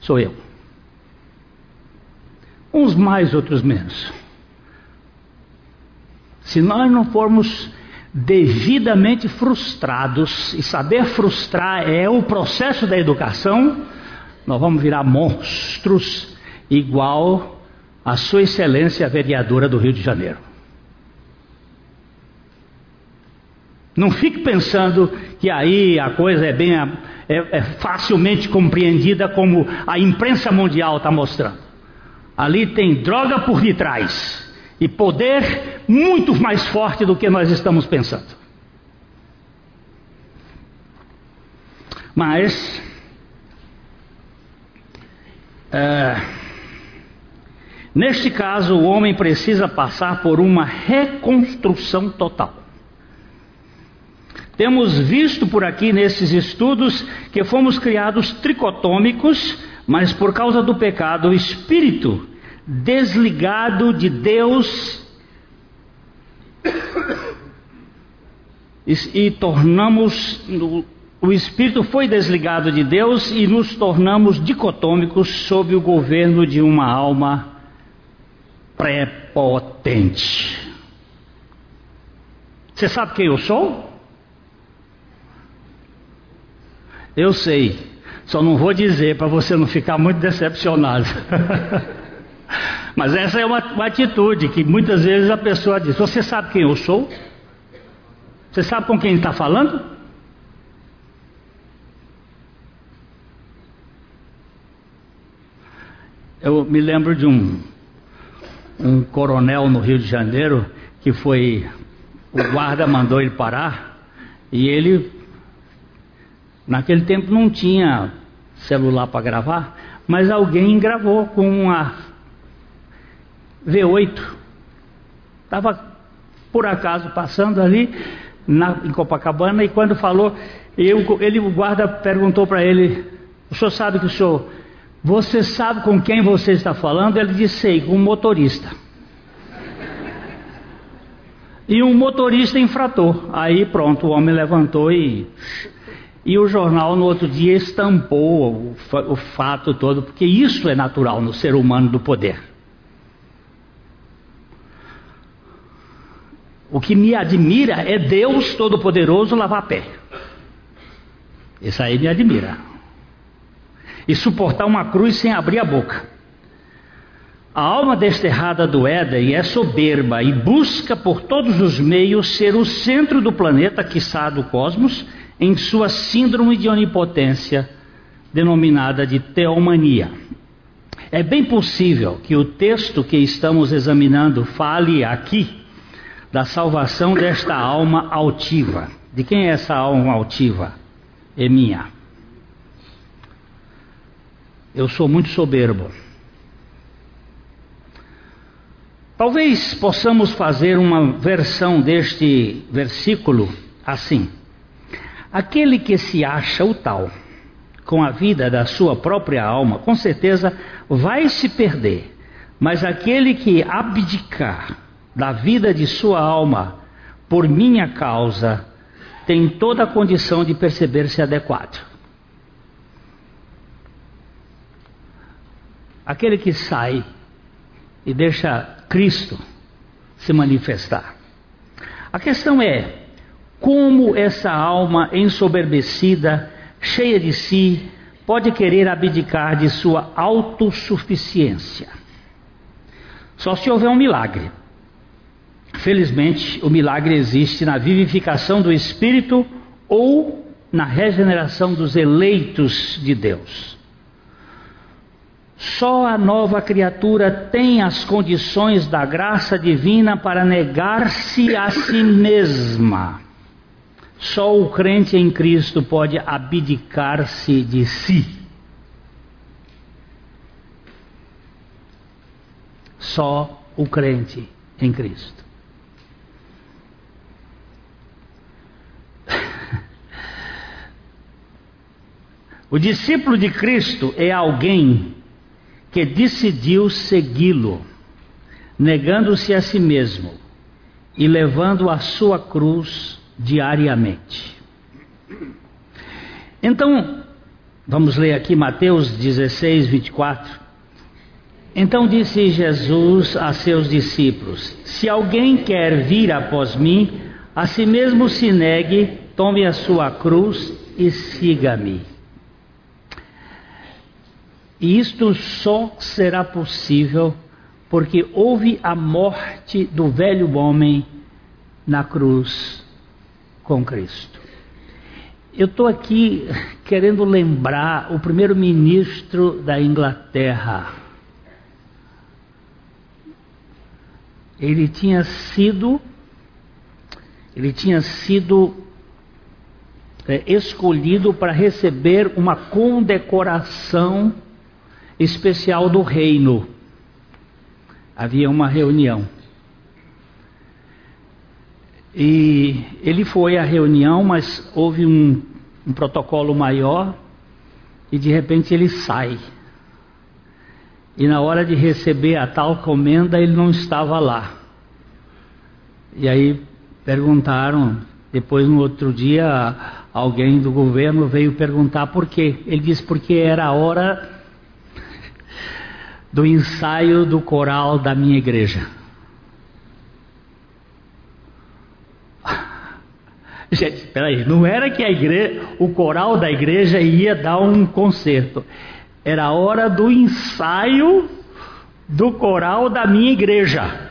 Sou 0.00 0.18
eu. 0.18 0.34
Uns 2.72 2.94
mais, 2.94 3.34
outros 3.34 3.62
menos. 3.62 4.12
Se 6.42 6.60
nós 6.60 6.90
não 6.90 7.04
formos 7.06 7.70
devidamente 8.12 9.28
frustrados, 9.28 10.52
e 10.54 10.62
saber 10.62 11.04
frustrar 11.04 11.88
é 11.88 12.08
o 12.08 12.22
processo 12.22 12.86
da 12.86 12.98
educação, 12.98 13.84
nós 14.46 14.60
vamos 14.60 14.82
virar 14.82 15.04
monstros 15.04 16.36
igual 16.68 17.60
a 18.04 18.16
Sua 18.16 18.42
Excelência 18.42 19.06
a 19.06 19.08
vereadora 19.08 19.68
do 19.68 19.78
Rio 19.78 19.92
de 19.92 20.02
Janeiro. 20.02 20.38
Não 23.96 24.10
fique 24.10 24.40
pensando 24.40 25.12
que 25.38 25.50
aí 25.50 25.98
a 25.98 26.10
coisa 26.10 26.46
é 26.46 26.52
bem 26.52 26.74
é, 26.74 26.88
é 27.28 27.62
facilmente 27.78 28.48
compreendida 28.48 29.28
como 29.28 29.66
a 29.86 29.98
imprensa 29.98 30.50
mundial 30.50 30.96
está 30.96 31.10
mostrando. 31.10 31.58
Ali 32.36 32.68
tem 32.68 33.02
droga 33.02 33.40
por 33.40 33.60
detrás 33.60 34.49
e 34.80 34.88
poder 34.88 35.82
muito 35.86 36.34
mais 36.34 36.66
forte 36.68 37.04
do 37.04 37.14
que 37.14 37.28
nós 37.28 37.50
estamos 37.50 37.86
pensando. 37.86 38.40
Mas, 42.14 42.82
é, 45.70 46.16
neste 47.94 48.30
caso, 48.30 48.74
o 48.74 48.84
homem 48.84 49.14
precisa 49.14 49.68
passar 49.68 50.22
por 50.22 50.40
uma 50.40 50.64
reconstrução 50.64 52.10
total. 52.10 52.54
Temos 54.56 54.98
visto 54.98 55.46
por 55.46 55.64
aqui 55.64 55.92
nesses 55.92 56.32
estudos 56.32 57.02
que 57.32 57.44
fomos 57.44 57.78
criados 57.78 58.32
tricotômicos, 58.34 59.58
mas 59.86 60.12
por 60.12 60.32
causa 60.32 60.62
do 60.62 60.74
pecado, 60.74 61.28
o 61.28 61.34
espírito 61.34 62.29
desligado 62.70 63.92
de 63.92 64.08
Deus 64.08 65.04
e, 68.86 69.26
e 69.26 69.30
tornamos 69.32 70.40
o 71.20 71.32
espírito 71.32 71.82
foi 71.82 72.06
desligado 72.06 72.70
de 72.70 72.84
Deus 72.84 73.32
e 73.32 73.46
nos 73.48 73.74
tornamos 73.74 74.42
dicotômicos 74.42 75.28
sob 75.46 75.74
o 75.74 75.80
governo 75.80 76.46
de 76.46 76.62
uma 76.62 76.86
alma 76.86 77.56
prepotente. 78.76 80.56
Você 82.72 82.88
sabe 82.88 83.14
quem 83.14 83.26
eu 83.26 83.36
sou? 83.36 83.90
Eu 87.16 87.32
sei, 87.32 87.78
só 88.24 88.40
não 88.40 88.56
vou 88.56 88.72
dizer 88.72 89.18
para 89.18 89.26
você 89.26 89.56
não 89.56 89.66
ficar 89.66 89.98
muito 89.98 90.18
decepcionado. 90.20 91.04
Mas 92.96 93.14
essa 93.14 93.40
é 93.40 93.46
uma, 93.46 93.64
uma 93.72 93.86
atitude 93.86 94.48
que 94.48 94.64
muitas 94.64 95.04
vezes 95.04 95.30
a 95.30 95.36
pessoa 95.36 95.80
diz: 95.80 95.96
Você 95.96 96.22
sabe 96.22 96.50
quem 96.52 96.62
eu 96.62 96.76
sou? 96.76 97.08
Você 98.50 98.62
sabe 98.62 98.86
com 98.86 98.98
quem 98.98 99.14
está 99.14 99.32
falando? 99.32 99.80
Eu 106.42 106.64
me 106.64 106.80
lembro 106.80 107.14
de 107.14 107.26
um, 107.26 107.60
um 108.78 109.02
coronel 109.02 109.68
no 109.68 109.78
Rio 109.78 109.98
de 109.98 110.06
Janeiro 110.06 110.66
que 111.00 111.12
foi. 111.12 111.68
O 112.32 112.42
guarda 112.52 112.86
mandou 112.86 113.20
ele 113.20 113.30
parar 113.30 113.98
e 114.50 114.68
ele. 114.68 115.10
Naquele 116.66 117.02
tempo 117.02 117.32
não 117.32 117.50
tinha 117.50 118.12
celular 118.54 119.08
para 119.08 119.20
gravar, 119.20 119.76
mas 120.06 120.30
alguém 120.30 120.78
gravou 120.78 121.26
com 121.26 121.64
uma 121.64 122.09
V8. 123.66 124.20
Estava 125.44 125.90
por 126.52 126.66
acaso 126.66 127.10
passando 127.10 127.60
ali 127.60 127.94
na, 128.46 128.78
em 128.84 128.90
Copacabana 128.90 129.64
e 129.64 129.68
quando 129.68 129.94
falou, 129.94 130.34
eu, 130.76 131.18
ele, 131.20 131.38
o 131.38 131.50
guarda 131.50 131.86
perguntou 131.86 132.46
para 132.46 132.64
ele: 132.64 133.04
O 133.50 133.54
senhor 133.54 133.70
sabe 133.70 133.98
que 133.98 134.06
o 134.06 134.10
senhor 134.10 134.46
você 135.02 135.42
sabe 135.42 135.82
com 135.82 136.00
quem 136.00 136.22
você 136.22 136.52
está 136.52 136.74
falando? 136.74 137.16
Ele 137.16 137.34
disse: 137.34 137.60
Sei, 137.60 137.80
com 137.80 137.94
um 137.94 137.98
motorista. 137.98 138.70
E 141.68 141.82
um 141.82 141.94
motorista 141.94 142.58
infrator. 142.58 143.30
Aí 143.32 143.64
pronto, 143.64 144.06
o 144.06 144.10
homem 144.10 144.34
levantou 144.34 144.90
e. 144.92 145.26
E 146.22 146.38
o 146.38 146.46
jornal 146.46 146.94
no 146.96 147.06
outro 147.06 147.26
dia 147.26 147.56
estampou 147.56 148.52
o, 148.52 148.76
o 149.08 149.16
fato 149.16 149.72
todo, 149.72 150.02
porque 150.02 150.26
isso 150.26 150.68
é 150.68 150.74
natural 150.74 151.22
no 151.22 151.32
ser 151.32 151.54
humano 151.54 151.88
do 151.88 151.98
poder. 151.98 152.49
O 156.70 156.80
que 156.80 156.94
me 156.94 157.14
admira 157.14 157.74
é 157.82 157.98
Deus 157.98 158.54
Todo-Poderoso 158.54 159.34
lavar 159.34 159.66
pé. 159.66 159.82
Isso 161.60 161.82
aí 161.82 161.98
me 161.98 162.08
admira 162.08 162.70
e 164.06 164.14
suportar 164.14 164.66
uma 164.66 164.86
cruz 164.86 165.16
sem 165.16 165.32
abrir 165.32 165.58
a 165.58 165.64
boca. 165.64 166.08
A 167.54 167.62
alma 167.62 167.96
desterrada 167.96 168.66
do 168.66 168.86
Éden 168.86 169.34
é 169.34 169.42
soberba 169.42 170.22
e 170.22 170.32
busca 170.32 170.96
por 170.96 171.22
todos 171.22 171.60
os 171.60 171.78
meios 171.78 172.28
ser 172.36 172.54
o 172.54 172.64
centro 172.64 173.20
do 173.20 173.32
planeta, 173.32 173.84
quiçá 173.84 174.30
do 174.30 174.44
cosmos, 174.44 175.04
em 175.38 175.56
sua 175.56 175.88
síndrome 175.88 176.56
de 176.56 176.68
onipotência, 176.68 177.68
denominada 178.32 179.06
de 179.06 179.18
teomania. 179.18 180.10
É 181.10 181.22
bem 181.22 181.44
possível 181.44 182.20
que 182.22 182.36
o 182.36 182.44
texto 182.44 183.02
que 183.02 183.16
estamos 183.16 183.72
examinando 183.72 184.44
fale 184.44 185.04
aqui 185.04 185.59
da 186.32 186.44
salvação 186.44 187.14
desta 187.14 187.54
alma 187.54 188.08
altiva. 188.10 188.88
De 189.12 189.24
quem 189.24 189.46
é 189.46 189.50
essa 189.50 189.74
alma 189.74 190.12
altiva? 190.12 190.74
É 191.36 191.48
minha. 191.48 191.86
Eu 194.74 194.88
sou 194.88 195.08
muito 195.08 195.28
soberbo. 195.30 195.90
Talvez 199.16 199.74
possamos 199.74 200.32
fazer 200.32 200.78
uma 200.78 201.12
versão 201.18 201.80
deste 201.80 202.64
versículo 202.70 203.52
assim: 203.84 204.30
Aquele 205.32 205.78
que 205.78 205.98
se 205.98 206.24
acha 206.24 206.64
o 206.64 206.72
tal, 206.72 207.10
com 207.84 208.02
a 208.02 208.10
vida 208.10 208.48
da 208.48 208.64
sua 208.64 208.94
própria 208.94 209.44
alma, 209.44 209.80
com 209.80 209.94
certeza 209.94 210.56
vai 210.88 211.28
se 211.28 211.48
perder, 211.48 212.16
mas 212.58 212.84
aquele 212.84 213.34
que 213.34 213.62
abdicar 213.62 214.79
da 215.14 215.32
vida 215.32 215.72
de 215.74 215.86
sua 215.86 216.20
alma 216.20 216.80
por 217.28 217.48
minha 217.48 217.88
causa, 217.88 218.66
tem 219.26 219.48
toda 219.48 219.84
a 219.84 219.86
condição 219.86 220.44
de 220.44 220.54
perceber-se 220.54 221.22
adequado. 221.22 221.90
aquele 226.10 226.36
que 226.38 226.52
sai 226.52 227.04
e 228.04 228.12
deixa 228.12 228.78
Cristo 228.88 229.38
se 230.16 230.32
manifestar. 230.32 231.14
A 232.12 232.18
questão 232.18 232.60
é 232.60 233.04
como 233.60 234.16
essa 234.16 234.50
alma 234.50 235.10
ensoberbecida, 235.12 236.50
cheia 236.80 237.20
de 237.20 237.32
si, 237.32 237.88
pode 238.26 238.50
querer 238.50 238.88
abdicar 238.88 239.54
de 239.56 239.70
sua 239.70 240.12
autossuficiência. 240.16 241.88
Só 243.36 243.54
se 243.54 243.70
houver 243.70 243.88
um 243.88 243.94
milagre. 243.94 244.50
Felizmente, 245.74 246.60
o 246.62 246.68
milagre 246.68 247.14
existe 247.14 247.64
na 247.64 247.78
vivificação 247.78 248.60
do 248.60 248.72
espírito 248.72 249.46
ou 249.88 250.46
na 250.72 250.84
regeneração 250.84 251.74
dos 251.74 251.96
eleitos 251.96 253.00
de 253.02 253.14
Deus. 253.14 253.78
Só 255.56 256.06
a 256.06 256.16
nova 256.16 256.62
criatura 256.62 257.30
tem 257.30 257.82
as 257.82 258.04
condições 258.04 258.86
da 258.86 259.04
graça 259.04 259.58
divina 259.58 260.16
para 260.16 260.44
negar-se 260.44 261.54
a 261.54 261.70
si 261.70 262.02
mesma. 262.02 263.20
Só 264.18 264.58
o 264.58 264.70
crente 264.70 265.16
em 265.16 265.30
Cristo 265.30 265.82
pode 265.82 266.18
abdicar-se 266.18 267.62
de 267.62 267.84
si. 267.84 268.26
Só 272.98 273.62
o 273.76 273.86
crente 273.86 274.48
em 274.80 274.92
Cristo. 274.92 275.49
O 282.70 282.78
discípulo 282.78 283.36
de 283.36 283.50
Cristo 283.50 284.14
é 284.16 284.30
alguém 284.30 285.16
que 285.90 286.04
decidiu 286.04 286.88
segui-lo, 286.88 287.80
negando-se 288.78 289.52
a 289.52 289.60
si 289.60 289.80
mesmo 289.80 290.34
e 291.18 291.26
levando 291.26 291.90
a 291.90 291.98
sua 291.98 292.38
cruz 292.38 293.20
diariamente. 293.36 294.56
Então, 296.62 297.24
vamos 297.88 298.16
ler 298.16 298.34
aqui 298.34 298.54
Mateus 298.54 299.10
16, 299.16 299.88
24. 299.88 300.60
Então 301.74 302.06
disse 302.06 302.50
Jesus 302.50 303.36
a 303.36 303.52
seus 303.52 303.88
discípulos: 303.88 304.76
Se 304.84 305.08
alguém 305.08 305.56
quer 305.58 306.04
vir 306.04 306.30
após 306.30 306.76
mim, 306.76 307.20
a 307.54 307.66
si 307.66 307.84
mesmo 307.84 308.28
se 308.28 308.52
negue, 308.52 309.18
tome 309.34 309.66
a 309.66 309.72
sua 309.72 310.10
cruz 310.10 310.72
e 310.96 311.10
siga-me. 311.10 312.00
E 314.80 314.98
isto 314.98 315.34
só 315.34 315.94
será 315.98 316.42
possível 316.42 317.34
porque 317.90 318.26
houve 318.32 318.78
a 318.82 318.94
morte 318.94 319.84
do 319.84 320.08
velho 320.08 320.56
homem 320.56 321.04
na 321.86 322.04
cruz 322.04 322.84
com 323.62 323.84
Cristo. 323.84 324.40
Eu 325.52 325.66
estou 325.66 325.86
aqui 325.86 326.48
querendo 326.84 327.24
lembrar 327.24 328.12
o 328.12 328.20
primeiro-ministro 328.20 329.60
da 329.62 329.80
Inglaterra, 329.80 330.94
ele 334.58 334.88
tinha 334.88 335.24
sido 335.24 336.00
ele 337.56 337.72
tinha 337.72 338.00
sido 338.00 338.74
é, 340.26 340.42
escolhido 340.46 341.34
para 341.34 341.52
receber 341.52 342.32
uma 342.36 342.54
condecoração 342.54 344.32
especial 345.20 345.90
do 345.90 346.00
reino. 346.00 346.66
Havia 348.16 348.48
uma 348.48 348.66
reunião. 348.66 349.28
E 352.14 352.82
ele 353.02 353.24
foi 353.24 353.58
à 353.58 353.62
reunião, 353.62 354.24
mas 354.24 354.72
houve 354.74 355.04
um, 355.04 355.42
um 355.86 355.92
protocolo 355.92 356.54
maior 356.54 357.14
e 358.10 358.18
de 358.18 358.30
repente 358.30 358.72
ele 358.72 358.88
sai. 358.88 359.38
E 361.16 361.28
na 361.28 361.40
hora 361.40 361.64
de 361.64 361.74
receber 361.74 362.36
a 362.36 362.46
tal 362.46 362.78
comenda, 362.78 363.38
ele 363.38 363.52
não 363.52 363.70
estava 363.70 364.18
lá. 364.18 364.54
E 366.16 366.28
aí 366.28 366.60
perguntaram, 367.04 367.98
depois 368.32 368.66
no 368.66 368.80
outro 368.80 369.12
dia, 369.12 369.76
alguém 370.12 370.60
do 370.60 370.72
governo 370.72 371.28
veio 371.28 371.52
perguntar 371.52 372.08
por 372.08 372.26
quê. 372.26 372.60
Ele 372.66 372.80
disse 372.80 373.02
porque 373.02 373.34
era 373.34 373.66
a 373.66 373.72
hora 373.72 374.39
do 376.32 376.46
ensaio 376.46 377.26
do 377.26 377.40
coral 377.40 377.98
da 377.98 378.14
minha 378.14 378.38
igreja. 378.38 378.86
Gente, 383.72 383.96
espera 383.96 384.28
aí, 384.28 384.44
não 384.44 384.64
era 384.64 384.90
que 384.90 385.02
igreja, 385.02 385.62
o 385.78 385.88
coral 385.90 386.36
da 386.36 386.50
igreja 386.50 387.00
ia 387.00 387.34
dar 387.34 387.58
um 387.58 387.84
concerto. 387.86 388.64
Era 389.24 389.44
a 389.44 389.52
hora 389.52 389.88
do 389.88 390.10
ensaio 390.10 391.28
do 392.08 392.32
coral 392.32 392.88
da 392.88 393.06
minha 393.06 393.32
igreja. 393.32 394.10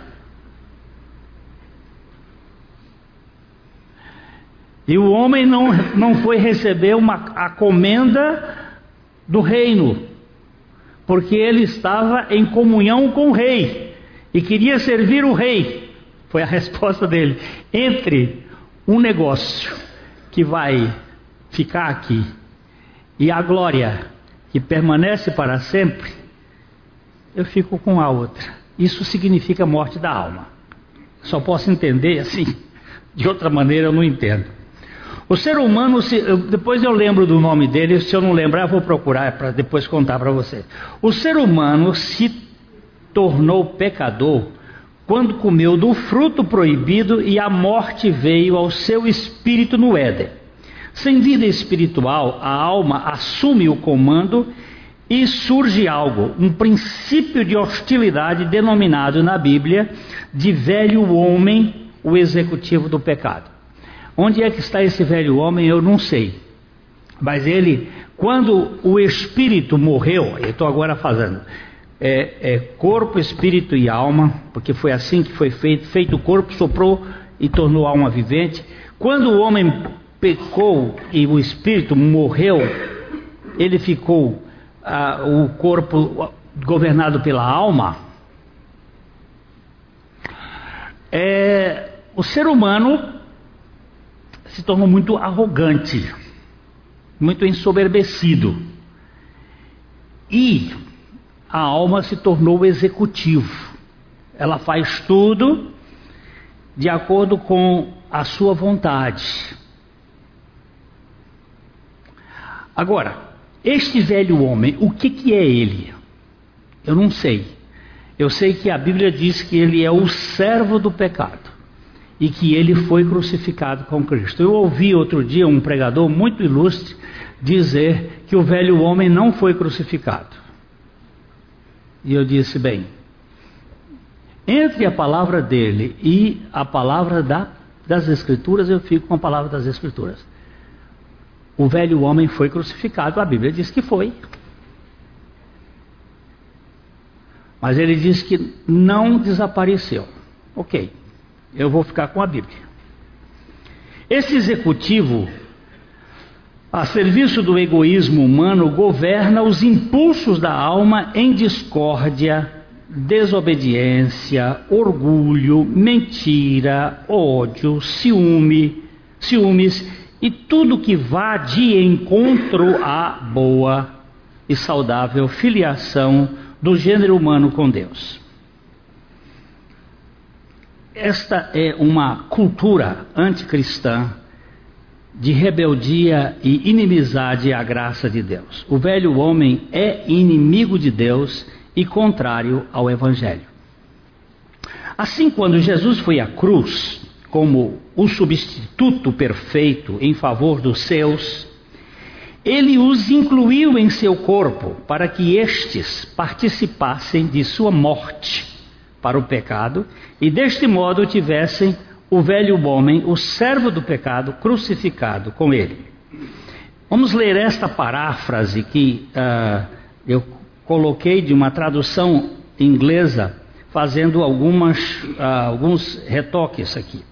E 4.88 4.98
o 4.98 5.12
homem 5.12 5.46
não, 5.46 5.72
não 5.96 6.16
foi 6.16 6.38
receber 6.38 6.96
uma, 6.96 7.14
a 7.36 7.50
comenda 7.52 8.58
do 9.28 9.40
reino, 9.40 10.10
porque 11.10 11.36
ele 11.36 11.64
estava 11.64 12.28
em 12.30 12.46
comunhão 12.46 13.10
com 13.10 13.30
o 13.30 13.32
rei 13.32 13.96
e 14.32 14.44
queria 14.44 14.78
servir 14.78 15.26
o 15.26 15.34
rei. 15.34 15.92
Foi 16.30 16.44
a 16.44 16.46
resposta 16.46 17.08
dele. 17.08 17.40
Entre 17.74 18.46
um 18.88 19.00
negócio 19.00 19.76
que 20.30 20.44
vai 20.44 20.94
ficar 21.50 21.88
aqui 21.88 22.24
e 23.18 23.32
a 23.32 23.42
glória 23.42 24.06
que 24.52 24.60
permanece 24.60 25.32
para 25.32 25.60
sempre, 25.62 26.12
eu 27.36 27.44
fico 27.44 27.80
com 27.80 28.00
a 28.00 28.08
outra. 28.08 28.46
Isso 28.78 29.04
significa 29.04 29.66
morte 29.66 29.98
da 29.98 30.12
alma. 30.12 30.48
Só 31.24 31.40
posso 31.40 31.72
entender 31.72 32.20
assim. 32.20 32.56
De 33.16 33.28
outra 33.28 33.50
maneira 33.50 33.88
eu 33.88 33.92
não 33.92 34.04
entendo. 34.04 34.46
O 35.30 35.38
ser 35.38 35.60
humano, 35.60 36.02
se, 36.02 36.20
depois 36.50 36.82
eu 36.82 36.92
lembro 36.92 37.28
do 37.28 37.40
nome 37.40 37.68
dele, 37.68 38.00
se 38.02 38.16
eu 38.16 38.20
não 38.20 38.34
lembrar, 38.34 38.64
eu 38.64 38.68
vou 38.68 38.82
procurar 38.82 39.34
para 39.34 39.52
depois 39.52 39.86
contar 39.86 40.18
para 40.18 40.32
você. 40.32 40.66
O 41.04 41.12
ser 41.12 41.38
humano 41.38 41.94
se 41.94 42.30
tornou 43.14 43.64
pecador 43.64 44.48
quando 45.06 45.36
comeu 45.36 45.78
do 45.78 45.94
fruto 45.94 46.44
proibido 46.44 47.22
e 47.22 47.38
a 47.38 47.48
morte 47.48 48.10
veio 48.10 48.58
ao 48.58 48.72
seu 48.72 49.06
espírito 49.06 49.78
no 49.78 49.96
Éden. 49.96 50.30
Sem 50.94 51.20
vida 51.20 51.46
espiritual, 51.46 52.40
a 52.42 52.52
alma 52.52 53.04
assume 53.06 53.70
o 53.70 53.76
comando 53.76 54.48
e 55.08 55.28
surge 55.28 55.88
algo, 55.88 56.32
um 56.40 56.52
princípio 56.52 57.46
de 57.46 57.56
hostilidade 57.56 58.46
denominado 58.46 59.22
na 59.22 59.38
Bíblia 59.38 59.92
de 60.34 60.52
velho 60.52 61.14
homem, 61.14 61.92
o 62.04 62.18
executivo 62.18 62.90
do 62.90 63.00
pecado. 63.00 63.59
Onde 64.22 64.44
é 64.44 64.50
que 64.50 64.60
está 64.60 64.84
esse 64.84 65.02
velho 65.02 65.38
homem? 65.38 65.66
Eu 65.66 65.82
não 65.82 65.98
sei. 65.98 66.42
Mas 67.22 67.48
ele, 67.48 67.90
quando 68.18 68.78
o 68.84 69.00
espírito 69.00 69.78
morreu, 69.78 70.38
eu 70.40 70.50
estou 70.50 70.68
agora 70.68 70.98
fazendo, 70.98 71.40
é, 72.02 72.36
é, 72.42 72.60
corpo, 72.78 73.18
espírito 73.18 73.78
e 73.78 73.88
alma, 73.88 74.34
porque 74.52 74.74
foi 74.74 74.92
assim 74.92 75.24
que 75.24 75.32
foi 75.32 75.50
feito, 75.50 75.88
feito 75.88 76.18
o 76.18 76.20
corpo, 76.20 76.52
soprou 76.52 77.02
e 77.40 77.48
tornou 77.48 77.88
a 77.88 77.92
alma 77.92 78.10
vivente. 78.10 78.62
Quando 79.00 79.30
o 79.30 79.40
homem 79.40 79.86
pecou 80.20 80.98
e 81.14 81.26
o 81.26 81.40
espírito 81.40 81.96
morreu, 81.96 82.58
ele 83.58 83.80
ficou 83.80 84.44
ah, 84.84 85.22
o 85.26 85.48
corpo 85.58 86.34
governado 86.66 87.22
pela 87.22 87.50
alma. 87.50 87.96
É, 91.10 91.92
o 92.18 92.22
ser 92.22 92.48
humano 92.48 93.18
se 94.50 94.64
tornou 94.64 94.88
muito 94.88 95.18
arrogante, 95.18 96.14
muito 97.20 97.46
ensoberbecido. 97.46 98.56
E 100.30 100.72
a 101.50 101.60
alma 101.60 102.02
se 102.04 102.16
tornou 102.18 102.66
executivo. 102.66 103.52
Ela 104.38 104.60
faz 104.60 105.00
tudo 105.02 105.72
de 106.76 106.88
acordo 106.90 107.38
com 107.38 107.94
a 108.10 108.24
sua 108.24 108.54
vontade. 108.54 109.58
Agora, 112.76 113.34
este 113.64 114.00
velho 114.00 114.42
homem, 114.42 114.78
o 114.80 114.92
que, 114.92 115.10
que 115.10 115.34
é 115.34 115.44
ele? 115.44 115.94
Eu 116.86 116.96
não 116.96 117.12
sei. 117.12 117.46
Eu 118.18 118.30
sei 118.30 118.54
que 118.54 118.70
a 118.70 118.78
Bíblia 118.78 119.12
diz 119.12 119.42
que 119.42 119.58
ele 119.58 119.84
é 119.84 119.92
o 119.92 120.08
servo 120.08 120.80
do 120.80 120.92
pecado 120.92 121.49
e 122.20 122.30
que 122.30 122.54
ele 122.54 122.76
foi 122.76 123.06
crucificado 123.06 123.86
com 123.86 124.04
Cristo. 124.04 124.44
Eu 124.44 124.54
ouvi 124.54 124.94
outro 124.94 125.24
dia 125.24 125.48
um 125.48 125.60
pregador 125.60 126.10
muito 126.10 126.44
ilustre 126.44 126.96
dizer 127.42 128.24
que 128.28 128.36
o 128.36 128.44
velho 128.44 128.82
homem 128.82 129.10
não 129.10 129.32
foi 129.32 129.54
crucificado. 129.54 130.36
E 132.04 132.14
eu 132.14 132.26
disse: 132.26 132.60
bem, 132.60 132.86
entre 134.46 134.86
a 134.86 134.92
palavra 134.92 135.42
dele 135.42 135.96
e 136.02 136.42
a 136.52 136.66
palavra 136.66 137.24
da, 137.24 137.50
das 137.88 138.08
Escrituras, 138.08 138.70
eu 138.70 138.80
fico 138.80 139.08
com 139.08 139.14
a 139.14 139.20
palavra 139.20 139.50
das 139.50 139.66
Escrituras. 139.66 140.26
O 141.58 141.68
velho 141.68 142.02
homem 142.02 142.28
foi 142.28 142.50
crucificado, 142.50 143.20
a 143.20 143.26
Bíblia 143.26 143.52
diz 143.52 143.70
que 143.72 143.82
foi. 143.82 144.14
Mas 147.62 147.78
ele 147.78 147.96
diz 147.96 148.24
que 148.24 148.54
não 148.66 149.18
desapareceu. 149.18 150.08
Ok. 150.56 150.99
Eu 151.56 151.70
vou 151.70 151.84
ficar 151.84 152.10
com 152.10 152.22
a 152.22 152.28
Bíblia. 152.28 152.58
Esse 154.10 154.36
executivo, 154.36 155.28
a 156.72 156.86
serviço 156.86 157.42
do 157.42 157.58
egoísmo 157.58 158.24
humano, 158.24 158.70
governa 158.70 159.44
os 159.44 159.62
impulsos 159.64 160.40
da 160.40 160.52
alma 160.52 161.12
em 161.14 161.34
discórdia, 161.34 162.52
desobediência, 162.90 164.62
orgulho, 164.70 165.64
mentira, 165.64 167.04
ódio, 167.08 167.80
ciúme, 167.82 168.84
ciúmes 169.20 169.88
e 170.22 170.32
tudo 170.32 170.80
que 170.80 170.96
vá 170.96 171.38
de 171.38 171.78
encontro 171.78 172.84
à 172.84 173.12
boa 173.32 173.90
e 174.48 174.56
saudável 174.56 175.28
filiação 175.28 176.30
do 176.62 176.76
gênero 176.76 177.16
humano 177.16 177.52
com 177.52 177.70
Deus. 177.70 178.20
Esta 181.02 181.50
é 181.54 181.74
uma 181.76 182.26
cultura 182.30 183.08
anticristã 183.16 184.16
de 185.16 185.32
rebeldia 185.32 186.36
e 186.44 186.70
inimizade 186.70 187.54
à 187.54 187.64
graça 187.64 188.10
de 188.10 188.22
Deus. 188.22 188.66
O 188.68 188.78
velho 188.78 189.18
homem 189.18 189.62
é 189.72 190.04
inimigo 190.12 190.78
de 190.78 190.92
Deus 190.92 191.46
e 191.74 191.86
contrário 191.86 192.66
ao 192.74 192.92
Evangelho. 192.92 193.48
Assim, 194.98 195.30
quando 195.30 195.58
Jesus 195.60 196.00
foi 196.00 196.20
à 196.20 196.28
cruz 196.28 197.00
como 197.30 197.80
o 197.96 198.06
substituto 198.10 199.14
perfeito 199.14 199.98
em 200.02 200.14
favor 200.14 200.60
dos 200.60 200.82
seus, 200.82 201.48
ele 202.44 202.78
os 202.78 203.10
incluiu 203.10 203.78
em 203.80 203.90
seu 203.90 204.18
corpo 204.18 204.76
para 204.86 205.08
que 205.08 205.38
estes 205.38 206.04
participassem 206.04 207.26
de 207.26 207.46
sua 207.46 207.72
morte 207.72 208.59
para 209.02 209.18
o 209.18 209.24
pecado 209.24 209.86
e 210.20 210.30
deste 210.30 210.68
modo 210.68 211.06
tivessem 211.06 211.76
o 212.10 212.22
velho 212.22 212.60
homem, 212.66 213.04
o 213.06 213.16
servo 213.16 213.70
do 213.70 213.82
pecado, 213.82 214.34
crucificado 214.34 215.32
com 215.32 215.54
ele. 215.54 215.78
Vamos 216.90 217.14
ler 217.14 217.36
esta 217.36 217.70
paráfrase 217.70 218.64
que 218.64 219.08
uh, 219.12 219.66
eu 220.08 220.24
coloquei 220.66 221.22
de 221.22 221.34
uma 221.34 221.52
tradução 221.52 222.32
inglesa, 222.60 223.36
fazendo 223.70 224.24
algumas, 224.24 224.80
uh, 225.04 225.22
alguns 225.22 226.04
retoques 226.08 226.76
aqui. 226.76 227.04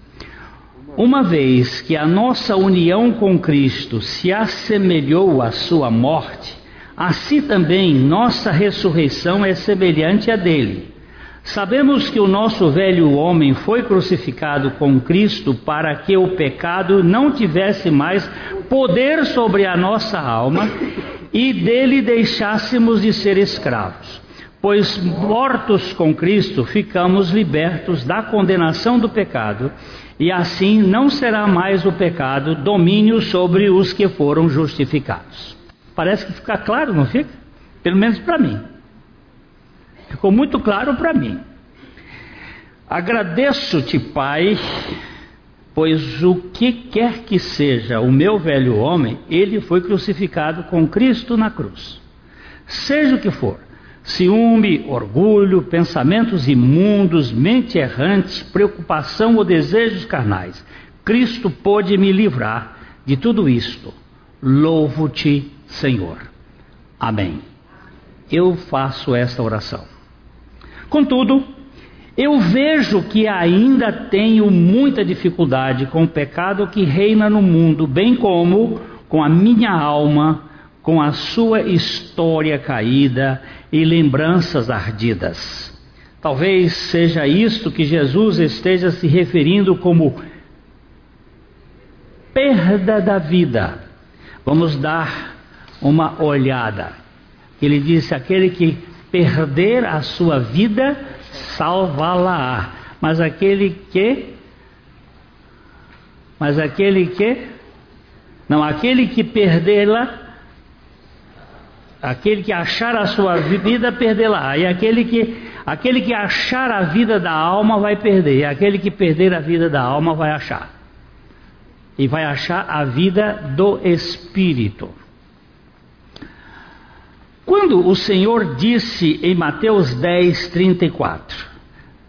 Uma 0.96 1.22
vez 1.22 1.80
que 1.80 1.96
a 1.96 2.04
nossa 2.04 2.56
união 2.56 3.12
com 3.12 3.38
Cristo 3.38 4.00
se 4.00 4.32
assemelhou 4.32 5.40
à 5.40 5.52
sua 5.52 5.92
morte, 5.92 6.58
assim 6.96 7.40
também 7.40 7.94
nossa 7.94 8.50
ressurreição 8.50 9.44
é 9.44 9.54
semelhante 9.54 10.28
à 10.28 10.34
dele 10.34 10.97
Sabemos 11.48 12.10
que 12.10 12.20
o 12.20 12.28
nosso 12.28 12.70
velho 12.70 13.12
homem 13.12 13.54
foi 13.54 13.82
crucificado 13.82 14.72
com 14.72 15.00
Cristo 15.00 15.54
para 15.54 15.94
que 15.96 16.14
o 16.14 16.36
pecado 16.36 17.02
não 17.02 17.32
tivesse 17.32 17.90
mais 17.90 18.28
poder 18.68 19.24
sobre 19.24 19.64
a 19.64 19.74
nossa 19.74 20.20
alma 20.20 20.68
e 21.32 21.54
dele 21.54 22.02
deixássemos 22.02 23.00
de 23.00 23.14
ser 23.14 23.38
escravos. 23.38 24.20
Pois 24.60 24.98
mortos 24.98 25.94
com 25.94 26.14
Cristo, 26.14 26.66
ficamos 26.66 27.30
libertos 27.30 28.04
da 28.04 28.22
condenação 28.22 28.98
do 28.98 29.08
pecado, 29.08 29.72
e 30.20 30.30
assim 30.30 30.82
não 30.82 31.08
será 31.08 31.46
mais 31.46 31.86
o 31.86 31.92
pecado 31.92 32.56
domínio 32.56 33.22
sobre 33.22 33.70
os 33.70 33.94
que 33.94 34.06
foram 34.06 34.50
justificados. 34.50 35.56
Parece 35.94 36.26
que 36.26 36.32
fica 36.34 36.58
claro, 36.58 36.92
não 36.92 37.06
fica? 37.06 37.30
Pelo 37.82 37.96
menos 37.96 38.18
para 38.18 38.36
mim. 38.36 38.77
Ficou 40.08 40.30
muito 40.30 40.58
claro 40.60 40.96
para 40.96 41.12
mim. 41.12 41.38
Agradeço-te, 42.88 43.98
Pai, 43.98 44.58
pois 45.74 46.22
o 46.24 46.36
que 46.36 46.72
quer 46.72 47.18
que 47.24 47.38
seja 47.38 48.00
o 48.00 48.10
meu 48.10 48.38
velho 48.38 48.76
homem, 48.76 49.18
ele 49.28 49.60
foi 49.60 49.80
crucificado 49.80 50.64
com 50.64 50.88
Cristo 50.88 51.36
na 51.36 51.50
cruz. 51.50 52.00
Seja 52.66 53.16
o 53.16 53.20
que 53.20 53.30
for, 53.30 53.60
ciúme, 54.02 54.86
orgulho, 54.88 55.62
pensamentos 55.62 56.48
imundos, 56.48 57.30
mente 57.30 57.78
errante, 57.78 58.44
preocupação 58.46 59.36
ou 59.36 59.44
desejos 59.44 60.06
carnais, 60.06 60.64
Cristo 61.04 61.50
pôde 61.50 61.96
me 61.96 62.10
livrar 62.10 62.76
de 63.04 63.16
tudo 63.16 63.48
isto. 63.48 63.92
Louvo-te, 64.42 65.50
Senhor. 65.66 66.18
Amém. 66.98 67.40
Eu 68.30 68.56
faço 68.56 69.14
esta 69.14 69.42
oração. 69.42 69.97
Contudo, 70.88 71.42
eu 72.16 72.38
vejo 72.40 73.02
que 73.02 73.28
ainda 73.28 73.92
tenho 73.92 74.50
muita 74.50 75.04
dificuldade 75.04 75.86
com 75.86 76.04
o 76.04 76.08
pecado 76.08 76.66
que 76.66 76.82
reina 76.84 77.30
no 77.30 77.40
mundo, 77.40 77.86
bem 77.86 78.16
como 78.16 78.80
com 79.08 79.22
a 79.22 79.28
minha 79.28 79.70
alma, 79.70 80.44
com 80.82 81.00
a 81.00 81.12
sua 81.12 81.60
história 81.60 82.58
caída 82.58 83.42
e 83.70 83.84
lembranças 83.84 84.70
ardidas. 84.70 85.76
Talvez 86.20 86.72
seja 86.72 87.26
isto 87.26 87.70
que 87.70 87.84
Jesus 87.84 88.38
esteja 88.38 88.90
se 88.90 89.06
referindo 89.06 89.76
como 89.76 90.20
perda 92.34 93.00
da 93.00 93.18
vida. 93.18 93.84
Vamos 94.44 94.76
dar 94.76 95.36
uma 95.80 96.22
olhada. 96.22 96.92
Ele 97.62 97.78
disse: 97.78 98.14
aquele 98.14 98.50
que 98.50 98.78
perder 99.10 99.84
a 99.84 100.02
sua 100.02 100.38
vida, 100.38 100.96
salvá-la. 101.56 102.72
Mas 103.00 103.20
aquele 103.20 103.70
que 103.90 104.34
mas 106.38 106.58
aquele 106.58 107.06
que 107.06 107.48
não, 108.48 108.62
aquele 108.62 109.08
que 109.08 109.22
perdê-la, 109.22 110.08
aquele 112.00 112.42
que 112.42 112.52
achar 112.52 112.96
a 112.96 113.06
sua 113.06 113.36
vida, 113.36 113.92
perdê-la. 113.92 114.56
E 114.56 114.66
aquele 114.66 115.04
que 115.04 115.48
aquele 115.66 116.00
que 116.00 116.14
achar 116.14 116.70
a 116.70 116.82
vida 116.82 117.20
da 117.20 117.32
alma 117.32 117.78
vai 117.78 117.96
perder. 117.96 118.38
E 118.38 118.44
aquele 118.44 118.78
que 118.78 118.90
perder 118.90 119.34
a 119.34 119.40
vida 119.40 119.68
da 119.68 119.82
alma 119.82 120.14
vai 120.14 120.30
achar. 120.30 120.70
E 121.98 122.06
vai 122.06 122.24
achar 122.24 122.64
a 122.68 122.84
vida 122.84 123.52
do 123.54 123.80
espírito. 123.86 124.88
Quando 127.48 127.88
o 127.88 127.96
Senhor 127.96 128.56
disse 128.56 129.18
em 129.22 129.34
Mateus 129.34 129.94
10, 129.94 130.48
34: 130.48 131.46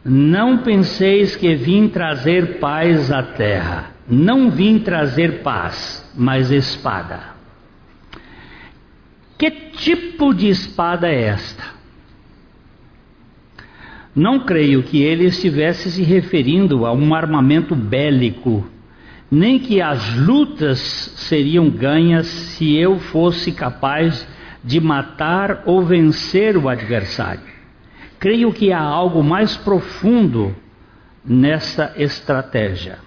Não 0.04 0.58
penseis 0.58 1.34
que 1.34 1.56
vim 1.56 1.88
trazer 1.88 2.60
paz 2.60 3.10
à 3.10 3.23
terra, 3.23 3.93
não 4.06 4.52
vim 4.52 4.80
trazer 4.80 5.41
paz, 5.41 6.06
mas 6.13 6.52
espada. 6.52 7.21
Que 9.38 9.49
tipo 9.49 10.34
de 10.34 10.49
espada 10.49 11.08
é 11.08 11.28
esta? 11.28 11.63
Não 14.13 14.41
creio 14.41 14.84
que 14.84 15.02
ele 15.02 15.23
estivesse 15.23 15.89
se 15.89 16.04
referindo 16.04 16.86
a 16.86 16.91
um 16.91 17.15
armamento 17.15 17.73
bélico, 17.73 18.67
nem 19.32 19.58
que 19.58 19.82
as 19.82 20.17
lutas 20.17 20.80
seriam 20.80 21.69
ganhas 21.69 22.28
se 22.28 22.75
eu 22.75 22.99
fosse 22.99 23.54
capaz 23.54 24.28
de 24.34 24.38
de 24.69 24.79
matar 24.79 25.63
ou 25.65 25.84
vencer 25.84 26.55
o 26.55 26.69
adversário. 26.69 27.41
Creio 28.19 28.53
que 28.53 28.71
há 28.71 28.79
algo 28.79 29.23
mais 29.23 29.58
profundo 29.58 30.55
nessa 31.25 31.91
estratégia. 31.97 32.99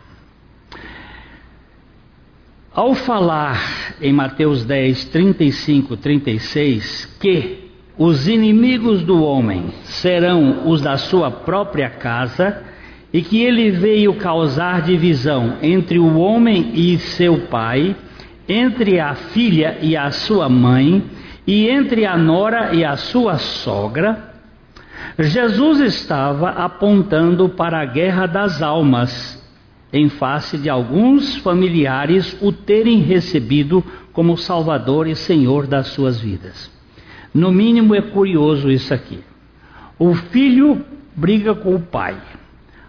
Ao 2.75 2.97
falar 2.97 3.95
em 4.01 4.13
Mateus 4.13 4.65
10, 4.65 5.05
35, 5.05 5.97
36, 5.99 7.17
que 7.21 7.71
os 7.97 8.27
inimigos 8.27 9.05
do 9.05 9.23
homem 9.23 9.67
serão 9.85 10.69
os 10.69 10.83
da 10.83 10.97
sua 10.97 11.31
própria 11.31 11.91
casa, 11.91 12.61
e 13.13 13.23
que 13.23 13.41
ele 13.41 13.71
veio 13.71 14.15
causar 14.15 14.83
divisão 14.83 15.59
entre 15.63 16.01
o 16.01 16.17
homem 16.17 16.73
e 16.75 16.99
seu 16.99 17.43
pai, 17.47 17.95
entre 18.49 18.99
a 18.99 19.15
filha 19.15 19.79
e 19.81 19.97
a 19.97 20.11
sua 20.11 20.49
mãe, 20.49 21.05
e 21.47 21.69
entre 21.69 22.07
a 22.07 22.17
nora 22.17 22.75
e 22.75 22.85
a 22.85 22.97
sua 22.97 23.39
sogra, 23.39 24.33
Jesus 25.19 25.81
estava 25.81 26.51
apontando 26.51 27.49
para 27.49 27.81
a 27.81 27.85
guerra 27.85 28.27
das 28.27 28.63
almas, 28.63 29.43
em 29.93 30.09
face 30.09 30.57
de 30.57 30.71
alguns 30.71 31.37
familiares 31.37 32.37
o 32.41 32.53
terem 32.53 33.01
recebido 33.01 33.85
como 34.13 34.39
Salvador 34.39 35.07
e 35.07 35.15
Senhor 35.15 35.67
das 35.67 35.89
suas 35.89 36.21
vidas. 36.21 36.71
No 37.35 37.51
mínimo 37.51 37.95
é 37.95 38.01
curioso 38.01 38.71
isso 38.71 38.93
aqui. 38.95 39.21
O 39.99 40.15
filho 40.15 40.85
briga 41.15 41.55
com 41.55 41.75
o 41.75 41.81
pai, 41.81 42.17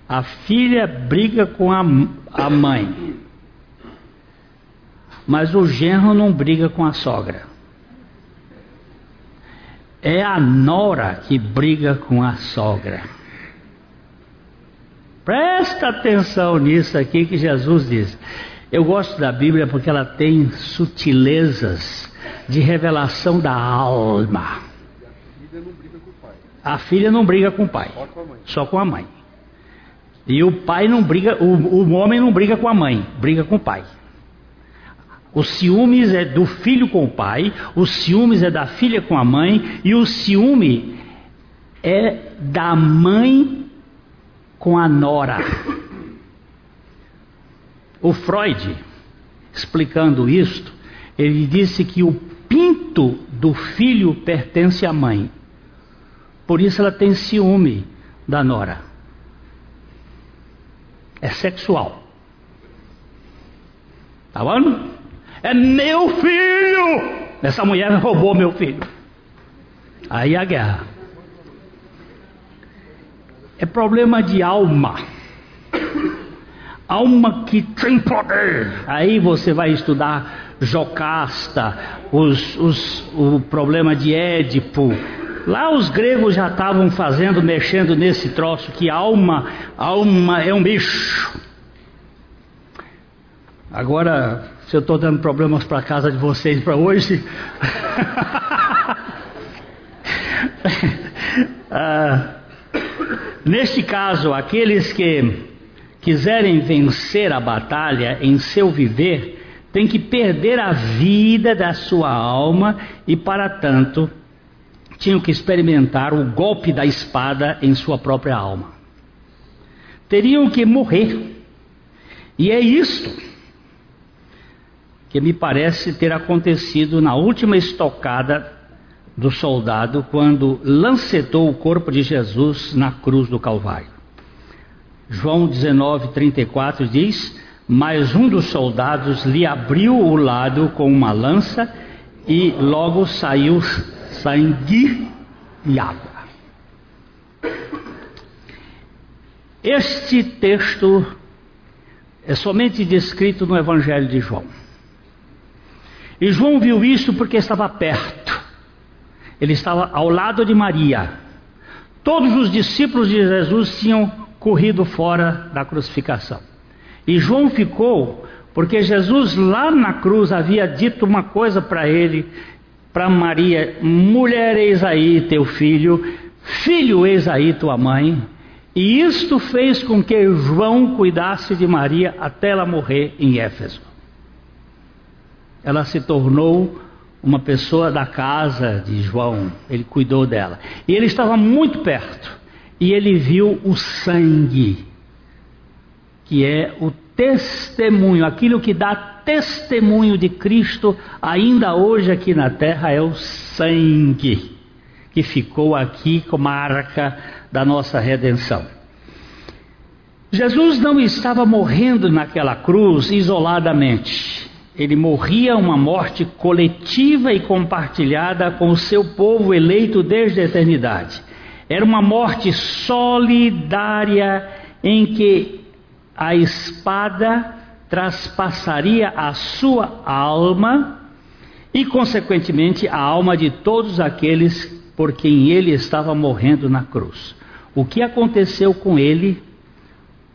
a 0.08 0.24
filha 0.24 0.88
briga 0.88 1.46
com 1.46 1.72
a, 1.72 1.84
a 2.32 2.50
mãe, 2.50 3.16
mas 5.28 5.56
o 5.56 5.66
genro 5.66 6.14
não 6.14 6.32
briga 6.32 6.70
com 6.70 6.86
a 6.86 6.94
sogra. 6.94 7.53
É 10.04 10.22
a 10.22 10.38
nora 10.40 11.16
que 11.16 11.40
briga 11.40 11.96
com 11.96 12.22
a 12.22 12.34
sogra. 12.34 13.04
Presta 15.24 15.88
atenção 15.88 16.58
nisso 16.58 16.98
aqui 16.98 17.26
que 17.26 17.38
Jesus 17.38 17.88
diz. 17.88 18.20
Eu 18.70 18.84
gosto 18.84 19.18
da 19.18 19.32
Bíblia 19.32 19.66
porque 19.66 19.90
ela 19.90 20.04
tem 20.04 20.52
sutilezas 20.52 22.12
de 22.50 22.60
revelação 22.60 23.40
da 23.40 23.54
alma. 23.54 24.60
A 26.62 26.78
filha 26.78 27.10
não 27.10 27.26
briga 27.26 27.52
com 27.52 27.64
o 27.64 27.70
pai, 27.70 27.90
só 28.46 28.66
com 28.66 28.78
a 28.78 28.84
mãe. 28.84 29.08
E 30.28 30.44
o 30.44 30.64
pai 30.64 30.88
não 30.88 31.04
briga, 31.04 31.42
o, 31.42 31.46
o 31.46 31.92
homem 31.92 32.20
não 32.20 32.32
briga 32.32 32.58
com 32.58 32.68
a 32.68 32.74
mãe, 32.74 33.06
briga 33.20 33.44
com 33.44 33.56
o 33.56 33.60
pai. 33.60 33.84
O 35.34 35.44
ciúmes 35.44 36.14
é 36.14 36.26
do 36.26 36.46
filho 36.46 36.88
com 36.90 37.06
o 37.06 37.10
pai, 37.10 37.52
o 37.76 37.86
ciúmes 37.86 38.44
é 38.44 38.52
da 38.52 38.68
filha 38.68 39.02
com 39.02 39.18
a 39.18 39.26
mãe, 39.26 39.82
e 39.84 39.96
o 39.96 40.06
ciúme 40.06 41.00
é 41.82 42.34
da 42.40 42.76
mãe 42.76 43.66
com 44.60 44.78
a 44.78 44.88
nora. 44.88 45.40
O 48.00 48.14
Freud, 48.14 48.78
explicando 49.52 50.30
isto, 50.30 50.72
ele 51.18 51.48
disse 51.48 51.84
que 51.84 52.04
o 52.04 52.14
pinto 52.48 53.18
do 53.32 53.54
filho 53.54 54.14
pertence 54.16 54.86
à 54.86 54.94
mãe. 54.94 55.32
Por 56.46 56.62
isso 56.62 56.82
ela 56.82 56.92
tem 56.92 57.16
ciúme 57.16 57.86
da 58.28 58.44
nora. 58.44 58.82
É 61.20 61.30
sexual. 61.30 62.04
Tá 64.32 64.44
bom? 64.44 65.03
É 65.44 65.54
meu 65.54 66.10
filho! 66.22 67.24
Essa 67.42 67.66
mulher 67.66 67.92
roubou 67.96 68.34
meu 68.34 68.54
filho. 68.54 68.82
Aí 70.10 70.36
a 70.38 70.46
guerra. 70.46 70.88
É 73.60 73.66
problema 73.66 74.24
de 74.24 74.42
alma. 74.42 74.96
Alma 76.88 77.44
que 77.44 77.62
tem 77.62 78.00
poder. 78.00 78.72
Aí 78.88 79.20
você 79.20 79.54
vai 79.54 79.72
estudar 79.72 80.56
Jocasta, 80.62 81.78
os, 82.12 82.58
os, 82.58 83.14
o 83.14 83.42
problema 83.42 83.94
de 83.94 84.14
Édipo. 84.14 84.94
Lá 85.46 85.74
os 85.74 85.90
gregos 85.90 86.36
já 86.36 86.48
estavam 86.48 86.90
fazendo, 86.90 87.42
mexendo 87.44 87.96
nesse 87.98 88.30
troço 88.30 88.72
que 88.72 88.90
alma, 88.90 89.48
alma 89.78 90.42
é 90.42 90.54
um 90.54 90.64
bicho. 90.64 91.38
Agora 93.70 94.53
se 94.68 94.76
eu 94.76 94.80
estou 94.82 94.98
dando 94.98 95.20
problemas 95.20 95.64
para 95.64 95.80
a 95.80 95.84
casa 95.84 96.12
de 96.12 96.18
vocês 96.18 96.64
para 96.64 96.76
hoje. 96.76 97.24
ah, 101.72 102.44
Neste 103.46 103.84
caso, 103.84 104.34
aqueles 104.34 104.94
que 104.94 105.50
quiserem 106.00 106.62
vencer 106.62 107.32
a 107.32 107.42
batalha 107.42 108.18
em 108.22 108.38
seu 108.38 108.72
viver, 108.72 109.42
têm 109.72 109.86
que 109.86 110.00
perder 110.00 110.60
a 110.60 110.72
vida 110.72 111.54
da 111.54 111.74
sua 111.74 112.10
alma 112.10 112.78
e, 113.06 113.18
para 113.18 113.50
tanto, 113.50 114.10
tinham 114.98 115.20
que 115.20 115.32
experimentar 115.32 116.14
o 116.14 116.24
golpe 116.32 116.72
da 116.72 116.86
espada 116.86 117.58
em 117.62 117.76
sua 117.76 117.98
própria 117.98 118.36
alma. 118.36 118.72
Teriam 120.08 120.50
que 120.50 120.66
morrer. 120.66 121.32
E 122.40 122.50
é 122.50 122.60
isto 122.62 123.33
que 125.14 125.22
me 125.22 125.32
parece 125.32 125.94
ter 125.94 126.12
acontecido 126.12 127.00
na 127.00 127.14
última 127.14 127.56
estocada 127.56 128.52
do 129.16 129.30
soldado 129.30 130.04
quando 130.10 130.60
lancetou 130.64 131.48
o 131.48 131.54
corpo 131.54 131.92
de 131.92 132.02
Jesus 132.02 132.74
na 132.74 132.94
cruz 132.94 133.30
do 133.30 133.40
Calvário. 133.40 133.90
João 135.08 135.48
19:34 135.48 136.90
diz: 136.90 137.40
Mas 137.68 138.16
um 138.16 138.28
dos 138.28 138.46
soldados 138.46 139.24
lhe 139.24 139.46
abriu 139.46 139.96
o 139.96 140.16
lado 140.16 140.70
com 140.70 140.92
uma 140.92 141.12
lança 141.12 141.72
e 142.28 142.50
logo 142.50 143.06
saiu 143.06 143.62
sangue 143.62 145.08
e 145.64 145.80
água. 145.80 146.12
Este 149.64 150.24
texto 150.24 151.06
é 152.26 152.34
somente 152.34 152.84
descrito 152.84 153.46
no 153.46 153.56
Evangelho 153.56 154.08
de 154.08 154.20
João. 154.20 154.63
E 156.20 156.32
João 156.32 156.60
viu 156.60 156.84
isso 156.84 157.14
porque 157.14 157.38
estava 157.38 157.68
perto. 157.68 158.42
Ele 159.40 159.54
estava 159.54 159.90
ao 159.94 160.10
lado 160.10 160.46
de 160.46 160.54
Maria. 160.54 161.12
Todos 162.04 162.36
os 162.36 162.52
discípulos 162.52 163.10
de 163.10 163.16
Jesus 163.16 163.80
tinham 163.80 164.12
corrido 164.40 164.86
fora 164.86 165.50
da 165.54 165.66
crucificação. 165.66 166.40
E 167.08 167.18
João 167.18 167.50
ficou 167.50 168.26
porque 168.54 168.82
Jesus 168.82 169.36
lá 169.36 169.72
na 169.72 169.94
cruz 169.94 170.32
havia 170.32 170.68
dito 170.68 171.06
uma 171.06 171.24
coisa 171.24 171.62
para 171.62 171.88
ele, 171.88 172.26
para 172.92 173.10
Maria: 173.10 173.78
mulher, 173.82 174.58
eis 174.58 174.84
aí 174.84 175.22
teu 175.22 175.44
filho, 175.44 176.04
filho, 176.42 177.06
eis 177.06 177.28
aí 177.28 177.54
tua 177.54 177.78
mãe. 177.78 178.22
E 178.76 179.02
isto 179.02 179.40
fez 179.40 179.84
com 179.84 180.04
que 180.04 180.26
João 180.36 180.96
cuidasse 180.96 181.56
de 181.56 181.68
Maria 181.68 182.16
até 182.20 182.50
ela 182.50 182.66
morrer 182.66 183.14
em 183.20 183.40
Éfeso 183.40 183.93
ela 185.64 185.86
se 185.86 186.02
tornou 186.02 186.80
uma 187.24 187.40
pessoa 187.40 187.90
da 187.90 188.06
casa 188.06 188.84
de 188.86 189.02
João, 189.02 189.52
ele 189.70 189.86
cuidou 189.86 190.28
dela. 190.28 190.60
E 190.88 190.94
ele 190.94 191.06
estava 191.06 191.38
muito 191.38 191.80
perto, 191.80 192.30
e 192.80 192.92
ele 192.92 193.18
viu 193.18 193.60
o 193.64 193.76
sangue, 193.76 194.86
que 196.26 196.44
é 196.44 196.76
o 196.82 196.92
testemunho, 197.16 198.26
aquilo 198.26 198.60
que 198.60 198.74
dá 198.74 198.94
testemunho 199.24 200.18
de 200.18 200.28
Cristo 200.28 200.98
ainda 201.22 201.76
hoje 201.76 202.12
aqui 202.12 202.34
na 202.34 202.50
terra 202.50 202.92
é 202.92 203.00
o 203.00 203.14
sangue 203.14 204.52
que 205.14 205.24
ficou 205.24 205.76
aqui 205.76 206.22
como 206.28 206.46
marca 206.46 207.18
da 207.52 207.64
nossa 207.64 208.00
redenção. 208.00 208.66
Jesus 210.32 210.80
não 210.80 211.00
estava 211.00 211.46
morrendo 211.46 212.12
naquela 212.12 212.56
cruz 212.56 213.12
isoladamente 213.12 214.52
ele 214.76 214.96
morria 214.96 215.56
uma 215.56 215.78
morte 215.78 216.26
coletiva 216.26 217.32
e 217.32 217.40
compartilhada 217.42 218.52
com 218.52 218.70
o 218.70 218.78
seu 218.78 219.14
povo 219.14 219.54
eleito 219.54 220.02
desde 220.02 220.42
a 220.42 220.46
eternidade. 220.46 221.22
Era 221.70 221.86
uma 221.86 222.02
morte 222.02 222.52
solidária 222.52 224.50
em 224.84 225.06
que 225.06 225.62
a 226.16 226.36
espada 226.36 227.56
traspassaria 227.88 229.10
a 229.10 229.34
sua 229.34 230.02
alma 230.06 231.00
e, 231.74 231.86
consequentemente, 231.86 232.88
a 232.88 232.98
alma 232.98 233.38
de 233.38 233.52
todos 233.52 234.00
aqueles 234.00 234.66
por 234.96 235.14
quem 235.14 235.50
ele 235.50 235.72
estava 235.72 236.14
morrendo 236.16 236.70
na 236.70 236.84
cruz. 236.84 237.36
O 237.76 237.86
que 237.86 238.02
aconteceu 238.02 238.74
com 238.74 238.98
ele, 238.98 239.42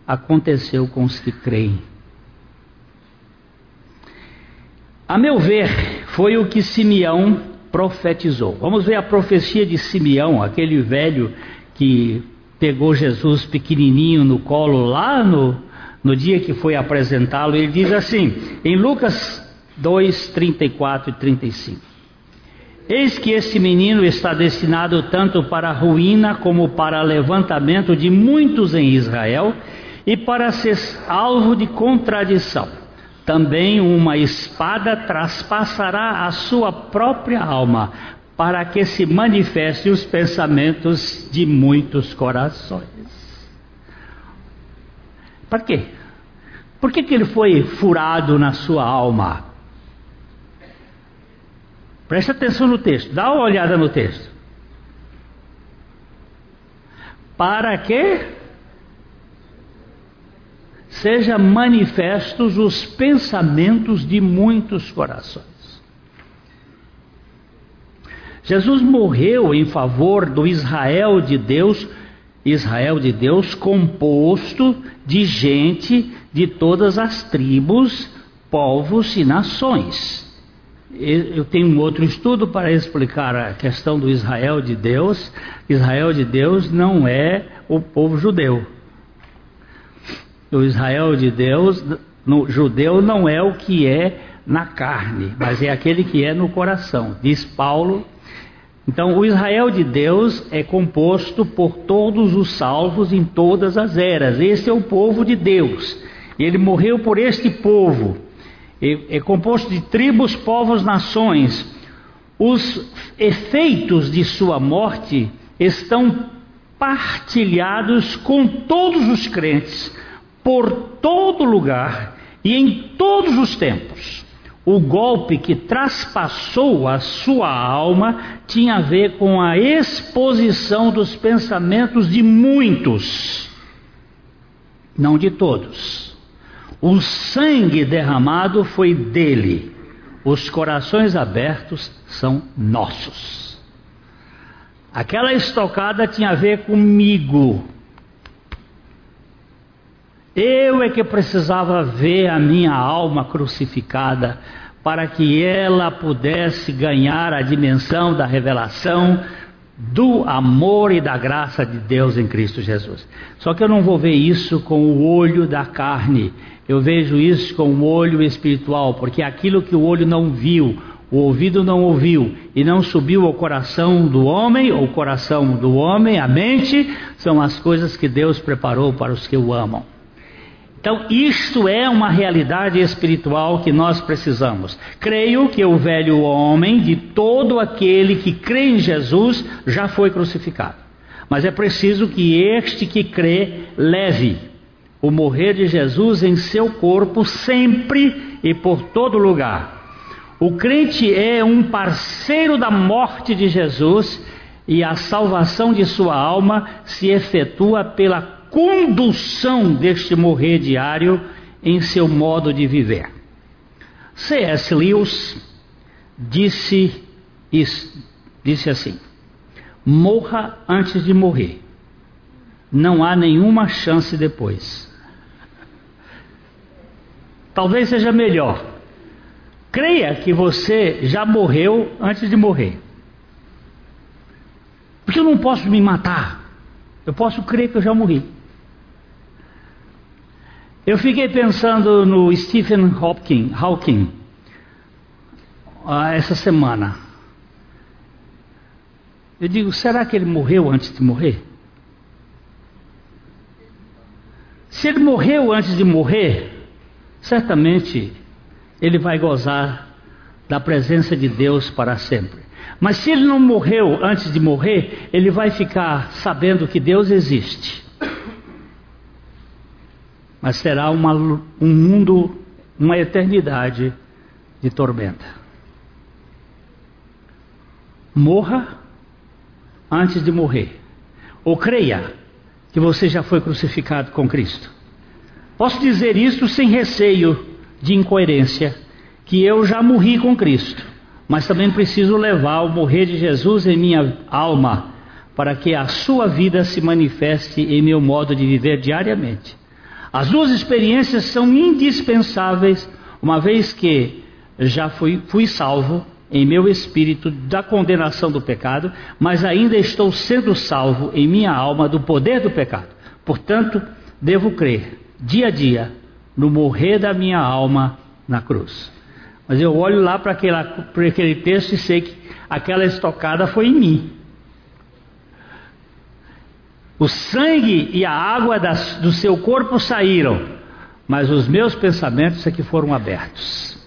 aconteceu 0.06 0.86
com 0.88 1.04
os 1.04 1.18
que 1.18 1.30
creem. 1.30 1.87
A 5.08 5.16
meu 5.16 5.38
ver, 5.38 5.70
foi 6.08 6.36
o 6.36 6.48
que 6.48 6.60
Simeão 6.60 7.40
profetizou. 7.72 8.58
Vamos 8.60 8.84
ver 8.84 8.96
a 8.96 9.02
profecia 9.02 9.64
de 9.64 9.78
Simeão, 9.78 10.42
aquele 10.42 10.82
velho 10.82 11.32
que 11.76 12.22
pegou 12.60 12.94
Jesus 12.94 13.46
pequenininho 13.46 14.22
no 14.22 14.40
colo 14.40 14.84
lá 14.84 15.24
no, 15.24 15.56
no 16.04 16.14
dia 16.14 16.40
que 16.40 16.52
foi 16.52 16.76
apresentá-lo. 16.76 17.56
Ele 17.56 17.68
diz 17.68 17.90
assim, 17.90 18.34
em 18.62 18.76
Lucas 18.76 19.42
2, 19.78 20.26
34 20.28 21.08
e 21.08 21.12
35. 21.14 21.80
Eis 22.86 23.18
que 23.18 23.30
esse 23.30 23.58
menino 23.58 24.04
está 24.04 24.34
destinado 24.34 25.04
tanto 25.04 25.42
para 25.44 25.70
a 25.70 25.72
ruína 25.72 26.34
como 26.34 26.68
para 26.70 27.00
levantamento 27.00 27.96
de 27.96 28.10
muitos 28.10 28.74
em 28.74 28.90
Israel 28.90 29.54
e 30.06 30.18
para 30.18 30.52
ser 30.52 30.76
alvo 31.08 31.56
de 31.56 31.66
contradição 31.66 32.87
também 33.28 33.78
uma 33.78 34.16
espada 34.16 34.96
traspassará 34.96 36.24
a 36.24 36.30
sua 36.32 36.72
própria 36.72 37.42
alma, 37.42 37.92
para 38.34 38.64
que 38.64 38.86
se 38.86 39.04
manifestem 39.04 39.92
os 39.92 40.02
pensamentos 40.02 41.28
de 41.30 41.44
muitos 41.44 42.14
corações. 42.14 42.88
Para 45.50 45.60
quê? 45.60 45.88
Por 46.80 46.90
que, 46.90 47.02
que 47.02 47.12
ele 47.12 47.26
foi 47.26 47.64
furado 47.64 48.38
na 48.38 48.52
sua 48.52 48.82
alma? 48.82 49.44
Preste 52.08 52.30
atenção 52.30 52.66
no 52.66 52.78
texto, 52.78 53.12
dá 53.12 53.30
uma 53.30 53.44
olhada 53.44 53.76
no 53.76 53.90
texto. 53.90 54.26
Para 57.36 57.76
que 57.76 58.37
seja 61.00 61.38
manifestos 61.38 62.58
os 62.58 62.84
pensamentos 62.84 64.06
de 64.06 64.20
muitos 64.20 64.90
corações. 64.90 65.46
Jesus 68.42 68.80
morreu 68.80 69.54
em 69.54 69.66
favor 69.66 70.24
do 70.26 70.46
Israel 70.46 71.20
de 71.20 71.36
Deus, 71.36 71.86
Israel 72.44 72.98
de 72.98 73.12
Deus 73.12 73.54
composto 73.54 74.74
de 75.04 75.24
gente 75.24 76.10
de 76.32 76.46
todas 76.46 76.98
as 76.98 77.24
tribos, 77.24 78.08
povos 78.50 79.16
e 79.16 79.24
nações. 79.24 80.26
Eu 80.90 81.44
tenho 81.44 81.68
um 81.68 81.78
outro 81.78 82.02
estudo 82.02 82.48
para 82.48 82.72
explicar 82.72 83.36
a 83.36 83.52
questão 83.52 84.00
do 84.00 84.08
Israel 84.08 84.62
de 84.62 84.74
Deus. 84.74 85.30
Israel 85.68 86.14
de 86.14 86.24
Deus 86.24 86.72
não 86.72 87.06
é 87.06 87.44
o 87.68 87.80
povo 87.80 88.16
judeu. 88.16 88.77
O 90.50 90.62
Israel 90.62 91.14
de 91.14 91.30
Deus, 91.30 91.84
no 92.24 92.48
judeu, 92.48 93.02
não 93.02 93.28
é 93.28 93.42
o 93.42 93.54
que 93.54 93.86
é 93.86 94.18
na 94.46 94.64
carne, 94.64 95.34
mas 95.38 95.62
é 95.62 95.68
aquele 95.68 96.02
que 96.02 96.24
é 96.24 96.32
no 96.32 96.48
coração, 96.48 97.16
diz 97.22 97.44
Paulo. 97.44 98.06
Então, 98.88 99.18
o 99.18 99.26
Israel 99.26 99.70
de 99.70 99.84
Deus 99.84 100.46
é 100.50 100.62
composto 100.62 101.44
por 101.44 101.72
todos 101.80 102.34
os 102.34 102.52
salvos 102.52 103.12
em 103.12 103.22
todas 103.22 103.76
as 103.76 103.98
eras. 103.98 104.40
Esse 104.40 104.70
é 104.70 104.72
o 104.72 104.80
povo 104.80 105.22
de 105.22 105.36
Deus. 105.36 106.02
Ele 106.38 106.56
morreu 106.56 106.98
por 107.00 107.18
este 107.18 107.50
povo. 107.50 108.16
É 108.80 109.20
composto 109.20 109.68
de 109.68 109.82
tribos, 109.82 110.34
povos, 110.34 110.82
nações. 110.82 111.70
Os 112.38 112.90
efeitos 113.18 114.10
de 114.10 114.24
sua 114.24 114.58
morte 114.58 115.30
estão 115.60 116.30
partilhados 116.78 118.16
com 118.16 118.46
todos 118.46 119.06
os 119.08 119.26
crentes 119.26 119.94
por 120.48 120.72
todo 121.02 121.44
lugar 121.44 122.16
e 122.42 122.54
em 122.54 122.94
todos 122.96 123.36
os 123.36 123.54
tempos. 123.56 124.24
O 124.64 124.80
golpe 124.80 125.36
que 125.36 125.54
traspassou 125.54 126.88
a 126.88 127.00
sua 127.00 127.50
alma 127.50 128.38
tinha 128.46 128.76
a 128.76 128.80
ver 128.80 129.18
com 129.18 129.42
a 129.42 129.58
exposição 129.58 130.90
dos 130.90 131.14
pensamentos 131.14 132.08
de 132.08 132.22
muitos, 132.22 133.50
não 134.96 135.18
de 135.18 135.30
todos. 135.30 136.16
O 136.80 136.98
sangue 136.98 137.84
derramado 137.84 138.64
foi 138.64 138.94
dele, 138.94 139.76
os 140.24 140.48
corações 140.48 141.14
abertos 141.14 141.92
são 142.06 142.40
nossos. 142.56 143.60
Aquela 144.94 145.34
estocada 145.34 146.06
tinha 146.06 146.30
a 146.30 146.34
ver 146.34 146.60
comigo, 146.60 147.68
eu 150.38 150.82
é 150.82 150.88
que 150.88 151.02
precisava 151.02 151.82
ver 151.82 152.28
a 152.28 152.38
minha 152.38 152.72
alma 152.72 153.24
crucificada 153.24 154.38
para 154.82 155.06
que 155.06 155.44
ela 155.44 155.90
pudesse 155.90 156.72
ganhar 156.72 157.32
a 157.32 157.42
dimensão 157.42 158.14
da 158.14 158.24
revelação 158.24 159.20
do 159.76 160.24
amor 160.24 160.92
e 160.92 161.00
da 161.00 161.16
graça 161.16 161.64
de 161.64 161.78
Deus 161.78 162.16
em 162.16 162.26
Cristo 162.26 162.60
Jesus. 162.60 163.06
Só 163.38 163.54
que 163.54 163.62
eu 163.62 163.68
não 163.68 163.82
vou 163.82 163.98
ver 163.98 164.14
isso 164.14 164.60
com 164.60 164.80
o 164.80 165.06
olho 165.06 165.46
da 165.46 165.64
carne, 165.64 166.32
eu 166.68 166.80
vejo 166.80 167.16
isso 167.16 167.54
com 167.54 167.68
o 167.68 167.84
olho 167.84 168.22
espiritual, 168.22 168.94
porque 168.94 169.22
aquilo 169.22 169.62
que 169.62 169.76
o 169.76 169.82
olho 169.82 170.06
não 170.06 170.30
viu, 170.30 170.76
o 171.10 171.16
ouvido 171.18 171.64
não 171.64 171.82
ouviu 171.82 172.34
e 172.54 172.64
não 172.64 172.82
subiu 172.82 173.24
ao 173.24 173.34
coração 173.34 174.06
do 174.06 174.24
homem, 174.24 174.72
ou 174.72 174.88
coração 174.88 175.56
do 175.56 175.74
homem, 175.74 176.18
a 176.18 176.28
mente, 176.28 176.90
são 177.16 177.40
as 177.40 177.58
coisas 177.58 177.96
que 177.96 178.08
Deus 178.08 178.38
preparou 178.38 178.92
para 178.92 179.12
os 179.12 179.26
que 179.26 179.36
o 179.36 179.52
amam. 179.52 179.97
Então, 180.80 181.06
isto 181.10 181.66
é 181.66 181.88
uma 181.88 182.08
realidade 182.08 182.78
espiritual 182.78 183.62
que 183.62 183.72
nós 183.72 184.00
precisamos. 184.00 184.78
Creio 185.00 185.48
que 185.48 185.64
o 185.64 185.76
velho 185.76 186.20
homem, 186.20 186.80
de 186.80 186.94
todo 186.94 187.58
aquele 187.58 188.16
que 188.16 188.32
crê 188.32 188.70
em 188.70 188.78
Jesus, 188.78 189.44
já 189.66 189.88
foi 189.88 190.10
crucificado. 190.10 190.76
Mas 191.28 191.44
é 191.44 191.50
preciso 191.50 192.06
que 192.08 192.40
este 192.40 192.86
que 192.86 193.02
crê 193.02 193.64
leve 193.76 194.38
o 195.02 195.10
morrer 195.10 195.54
de 195.54 195.66
Jesus 195.66 196.22
em 196.22 196.36
seu 196.36 196.70
corpo 196.70 197.24
sempre 197.24 198.38
e 198.42 198.54
por 198.54 198.82
todo 198.82 199.18
lugar. 199.18 199.78
O 200.40 200.52
crente 200.52 201.12
é 201.12 201.42
um 201.42 201.64
parceiro 201.64 202.56
da 202.56 202.70
morte 202.70 203.34
de 203.34 203.48
Jesus 203.48 204.24
e 204.66 204.84
a 204.84 204.94
salvação 204.94 205.72
de 205.72 205.84
sua 205.84 206.14
alma 206.14 206.68
se 206.84 207.08
efetua 207.08 207.82
pela 207.82 208.37
condução 208.50 209.74
deste 209.74 210.14
morrer 210.14 210.58
diário 210.58 211.20
em 211.62 211.80
seu 211.80 212.08
modo 212.08 212.52
de 212.52 212.66
viver. 212.66 213.10
C.S. 214.14 214.74
Lewis 214.74 215.40
disse, 216.18 217.02
disse 218.42 218.70
assim: 218.70 218.98
morra 219.84 220.58
antes 220.68 221.04
de 221.04 221.14
morrer, 221.14 221.62
não 222.70 223.02
há 223.02 223.16
nenhuma 223.16 223.68
chance 223.68 224.16
depois. 224.16 224.86
Talvez 227.54 227.88
seja 227.88 228.12
melhor. 228.12 228.64
Creia 229.72 230.14
que 230.14 230.32
você 230.32 231.00
já 231.06 231.24
morreu 231.24 231.96
antes 232.00 232.28
de 232.28 232.36
morrer. 232.36 232.78
Porque 235.04 235.20
eu 235.20 235.24
não 235.24 235.38
posso 235.38 235.68
me 235.68 235.80
matar. 235.80 236.40
Eu 237.06 237.14
posso 237.14 237.42
crer 237.42 237.70
que 237.70 237.78
eu 237.78 237.82
já 237.82 237.94
morri. 237.94 238.37
Eu 240.88 240.96
fiquei 240.96 241.28
pensando 241.28 242.06
no 242.06 242.34
Stephen 242.34 242.90
Hawking, 242.98 243.52
Hawking 243.54 244.10
ah, 245.84 246.14
essa 246.14 246.34
semana. 246.34 246.96
Eu 249.38 249.48
digo, 249.48 249.70
será 249.70 250.06
que 250.06 250.16
ele 250.16 250.24
morreu 250.24 250.70
antes 250.70 250.90
de 250.90 251.02
morrer? 251.02 251.44
Se 254.70 254.88
ele 254.88 255.00
morreu 255.00 255.52
antes 255.52 255.76
de 255.76 255.84
morrer, 255.84 256.66
certamente 257.20 258.10
ele 258.80 258.98
vai 258.98 259.18
gozar 259.18 259.94
da 260.48 260.58
presença 260.58 261.14
de 261.14 261.28
Deus 261.28 261.68
para 261.68 261.98
sempre. 261.98 262.40
Mas 262.80 262.96
se 262.96 263.10
ele 263.10 263.26
não 263.26 263.38
morreu 263.38 264.02
antes 264.02 264.32
de 264.32 264.40
morrer, 264.40 265.10
ele 265.12 265.30
vai 265.30 265.50
ficar 265.50 266.12
sabendo 266.12 266.66
que 266.66 266.80
Deus 266.80 267.10
existe 267.10 267.86
mas 270.40 270.56
será 270.56 270.90
uma, 270.90 271.14
um 271.60 271.74
mundo, 271.74 272.36
uma 272.78 272.96
eternidade 272.96 273.92
de 274.62 274.70
tormenta. 274.70 275.24
Morra 278.14 278.78
antes 279.90 280.22
de 280.22 280.30
morrer, 280.30 280.78
ou 281.44 281.56
creia 281.56 282.14
que 282.72 282.80
você 282.80 283.08
já 283.08 283.22
foi 283.22 283.40
crucificado 283.40 284.10
com 284.12 284.28
Cristo. 284.28 284.70
Posso 285.56 285.80
dizer 285.80 286.16
isso 286.16 286.46
sem 286.48 286.68
receio 286.68 287.46
de 287.82 287.94
incoerência, 287.94 288.76
que 289.24 289.44
eu 289.44 289.64
já 289.64 289.82
morri 289.82 290.18
com 290.18 290.36
Cristo, 290.36 290.84
mas 291.28 291.46
também 291.46 291.70
preciso 291.70 292.16
levar 292.16 292.62
o 292.62 292.68
morrer 292.68 293.06
de 293.06 293.18
Jesus 293.18 293.66
em 293.66 293.76
minha 293.76 294.18
alma, 294.30 294.94
para 295.34 295.54
que 295.54 295.74
a 295.74 295.86
sua 295.86 296.26
vida 296.26 296.64
se 296.64 296.80
manifeste 296.80 297.60
em 297.60 297.82
meu 297.82 298.00
modo 298.00 298.34
de 298.34 298.46
viver 298.46 298.80
diariamente. 298.80 299.57
As 300.12 300.28
duas 300.30 300.50
experiências 300.50 301.24
são 301.24 301.52
indispensáveis, 301.52 302.88
uma 303.20 303.40
vez 303.40 303.72
que 303.72 304.24
já 304.58 304.88
fui, 304.88 305.20
fui 305.26 305.46
salvo 305.46 306.04
em 306.30 306.44
meu 306.44 306.68
espírito 306.68 307.30
da 307.30 307.62
condenação 307.62 308.30
do 308.30 308.40
pecado, 308.40 308.92
mas 309.18 309.44
ainda 309.44 309.76
estou 309.76 310.12
sendo 310.12 310.54
salvo 310.54 311.10
em 311.14 311.26
minha 311.26 311.52
alma 311.52 311.88
do 311.88 312.00
poder 312.00 312.40
do 312.40 312.50
pecado. 312.50 312.88
Portanto, 313.24 313.82
devo 314.20 314.52
crer 314.52 314.98
dia 315.20 315.48
a 315.48 315.50
dia 315.50 315.92
no 316.36 316.50
morrer 316.50 316.98
da 316.98 317.12
minha 317.12 317.38
alma 317.38 317.98
na 318.26 318.40
cruz. 318.40 318.92
Mas 319.46 319.60
eu 319.60 319.76
olho 319.76 320.00
lá 320.00 320.18
para 320.18 320.32
aquele 320.32 321.34
texto 321.36 321.72
e 321.72 321.78
sei 321.78 322.02
que 322.02 322.16
aquela 322.48 322.84
estocada 322.84 323.46
foi 323.46 323.68
em 323.68 323.74
mim. 323.74 324.17
O 326.98 327.06
sangue 327.06 327.90
e 327.92 328.04
a 328.04 328.10
água 328.10 328.58
das, 328.58 328.96
do 328.96 329.12
seu 329.12 329.36
corpo 329.38 329.78
saíram, 329.78 330.40
mas 331.06 331.30
os 331.30 331.46
meus 331.46 331.74
pensamentos 331.74 332.46
é 332.46 332.50
que 332.50 332.62
foram 332.62 332.92
abertos. 332.92 333.78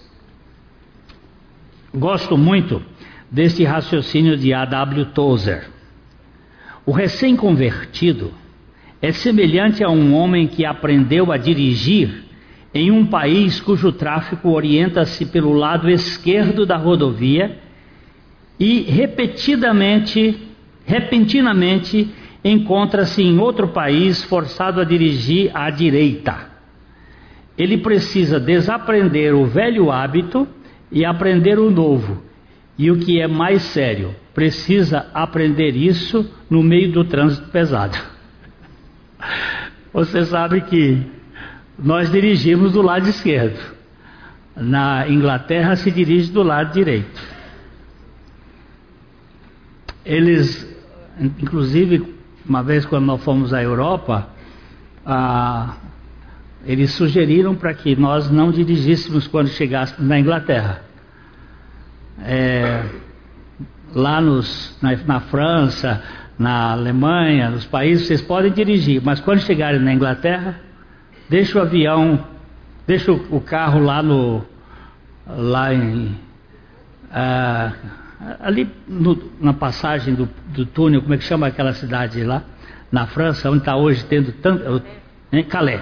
Gosto 1.94 2.38
muito 2.38 2.82
deste 3.30 3.64
raciocínio 3.64 4.36
de 4.36 4.54
A.W. 4.54 5.06
Tozer. 5.06 5.68
O 6.86 6.90
recém-convertido 6.90 8.32
é 9.00 9.12
semelhante 9.12 9.84
a 9.84 9.90
um 9.90 10.14
homem 10.14 10.46
que 10.46 10.64
aprendeu 10.64 11.30
a 11.30 11.36
dirigir 11.36 12.24
em 12.72 12.90
um 12.90 13.04
país 13.04 13.60
cujo 13.60 13.92
tráfego 13.92 14.50
orienta-se 14.50 15.26
pelo 15.26 15.52
lado 15.52 15.90
esquerdo 15.90 16.64
da 16.64 16.76
rodovia 16.76 17.58
e 18.58 18.82
repetidamente, 18.82 20.38
repentinamente, 20.86 22.08
encontra-se 22.44 23.22
em 23.22 23.38
outro 23.38 23.68
país 23.68 24.22
forçado 24.24 24.80
a 24.80 24.84
dirigir 24.84 25.50
à 25.54 25.70
direita. 25.70 26.50
Ele 27.56 27.78
precisa 27.78 28.40
desaprender 28.40 29.34
o 29.34 29.46
velho 29.46 29.90
hábito 29.90 30.48
e 30.90 31.04
aprender 31.04 31.58
o 31.58 31.70
novo. 31.70 32.22
E 32.78 32.90
o 32.90 32.98
que 32.98 33.20
é 33.20 33.28
mais 33.28 33.62
sério, 33.62 34.14
precisa 34.34 35.06
aprender 35.12 35.76
isso 35.76 36.28
no 36.48 36.62
meio 36.62 36.90
do 36.90 37.04
trânsito 37.04 37.48
pesado. 37.50 37.96
Você 39.92 40.24
sabe 40.24 40.62
que 40.62 41.06
nós 41.78 42.10
dirigimos 42.10 42.72
do 42.72 42.82
lado 42.82 43.08
esquerdo. 43.08 43.60
Na 44.56 45.08
Inglaterra 45.08 45.76
se 45.76 45.90
dirige 45.90 46.30
do 46.30 46.42
lado 46.42 46.72
direito. 46.72 47.32
Eles, 50.04 50.68
inclusive, 51.20 52.21
uma 52.48 52.62
vez 52.62 52.84
quando 52.84 53.06
nós 53.06 53.22
fomos 53.22 53.52
à 53.52 53.62
Europa, 53.62 54.28
ah, 55.04 55.76
eles 56.64 56.92
sugeriram 56.92 57.54
para 57.54 57.74
que 57.74 57.96
nós 57.96 58.30
não 58.30 58.50
dirigíssemos 58.50 59.26
quando 59.26 59.48
chegássemos 59.48 60.08
na 60.08 60.18
Inglaterra. 60.18 60.82
É, 62.24 62.84
lá 63.94 64.20
nos, 64.20 64.78
na, 64.80 64.96
na, 64.96 65.20
França, 65.20 66.02
na 66.38 66.72
Alemanha, 66.72 67.50
nos 67.50 67.64
países, 67.66 68.06
vocês 68.06 68.22
podem 68.22 68.52
dirigir, 68.52 69.02
mas 69.02 69.20
quando 69.20 69.40
chegarem 69.40 69.80
na 69.80 69.92
Inglaterra, 69.92 70.60
deixa 71.28 71.58
o 71.58 71.62
avião, 71.62 72.24
deixa 72.86 73.12
o, 73.12 73.36
o 73.36 73.40
carro 73.40 73.80
lá 73.80 74.02
no, 74.02 74.44
lá 75.26 75.74
em, 75.74 76.16
ah, 77.10 77.72
ali 78.40 78.70
no, 78.86 79.30
na 79.40 79.52
passagem 79.52 80.14
do, 80.14 80.28
do, 80.48 80.66
túnel, 80.66 81.02
como 81.02 81.14
é 81.14 81.18
que 81.18 81.24
chama 81.24 81.46
aquela 81.46 81.72
cidade 81.72 82.22
lá, 82.22 82.44
na 82.90 83.06
França, 83.06 83.50
onde 83.50 83.58
está 83.58 83.76
hoje 83.76 84.04
tendo 84.06 84.32
tanto. 84.32 84.82
Em 85.32 85.42
Calais. 85.44 85.80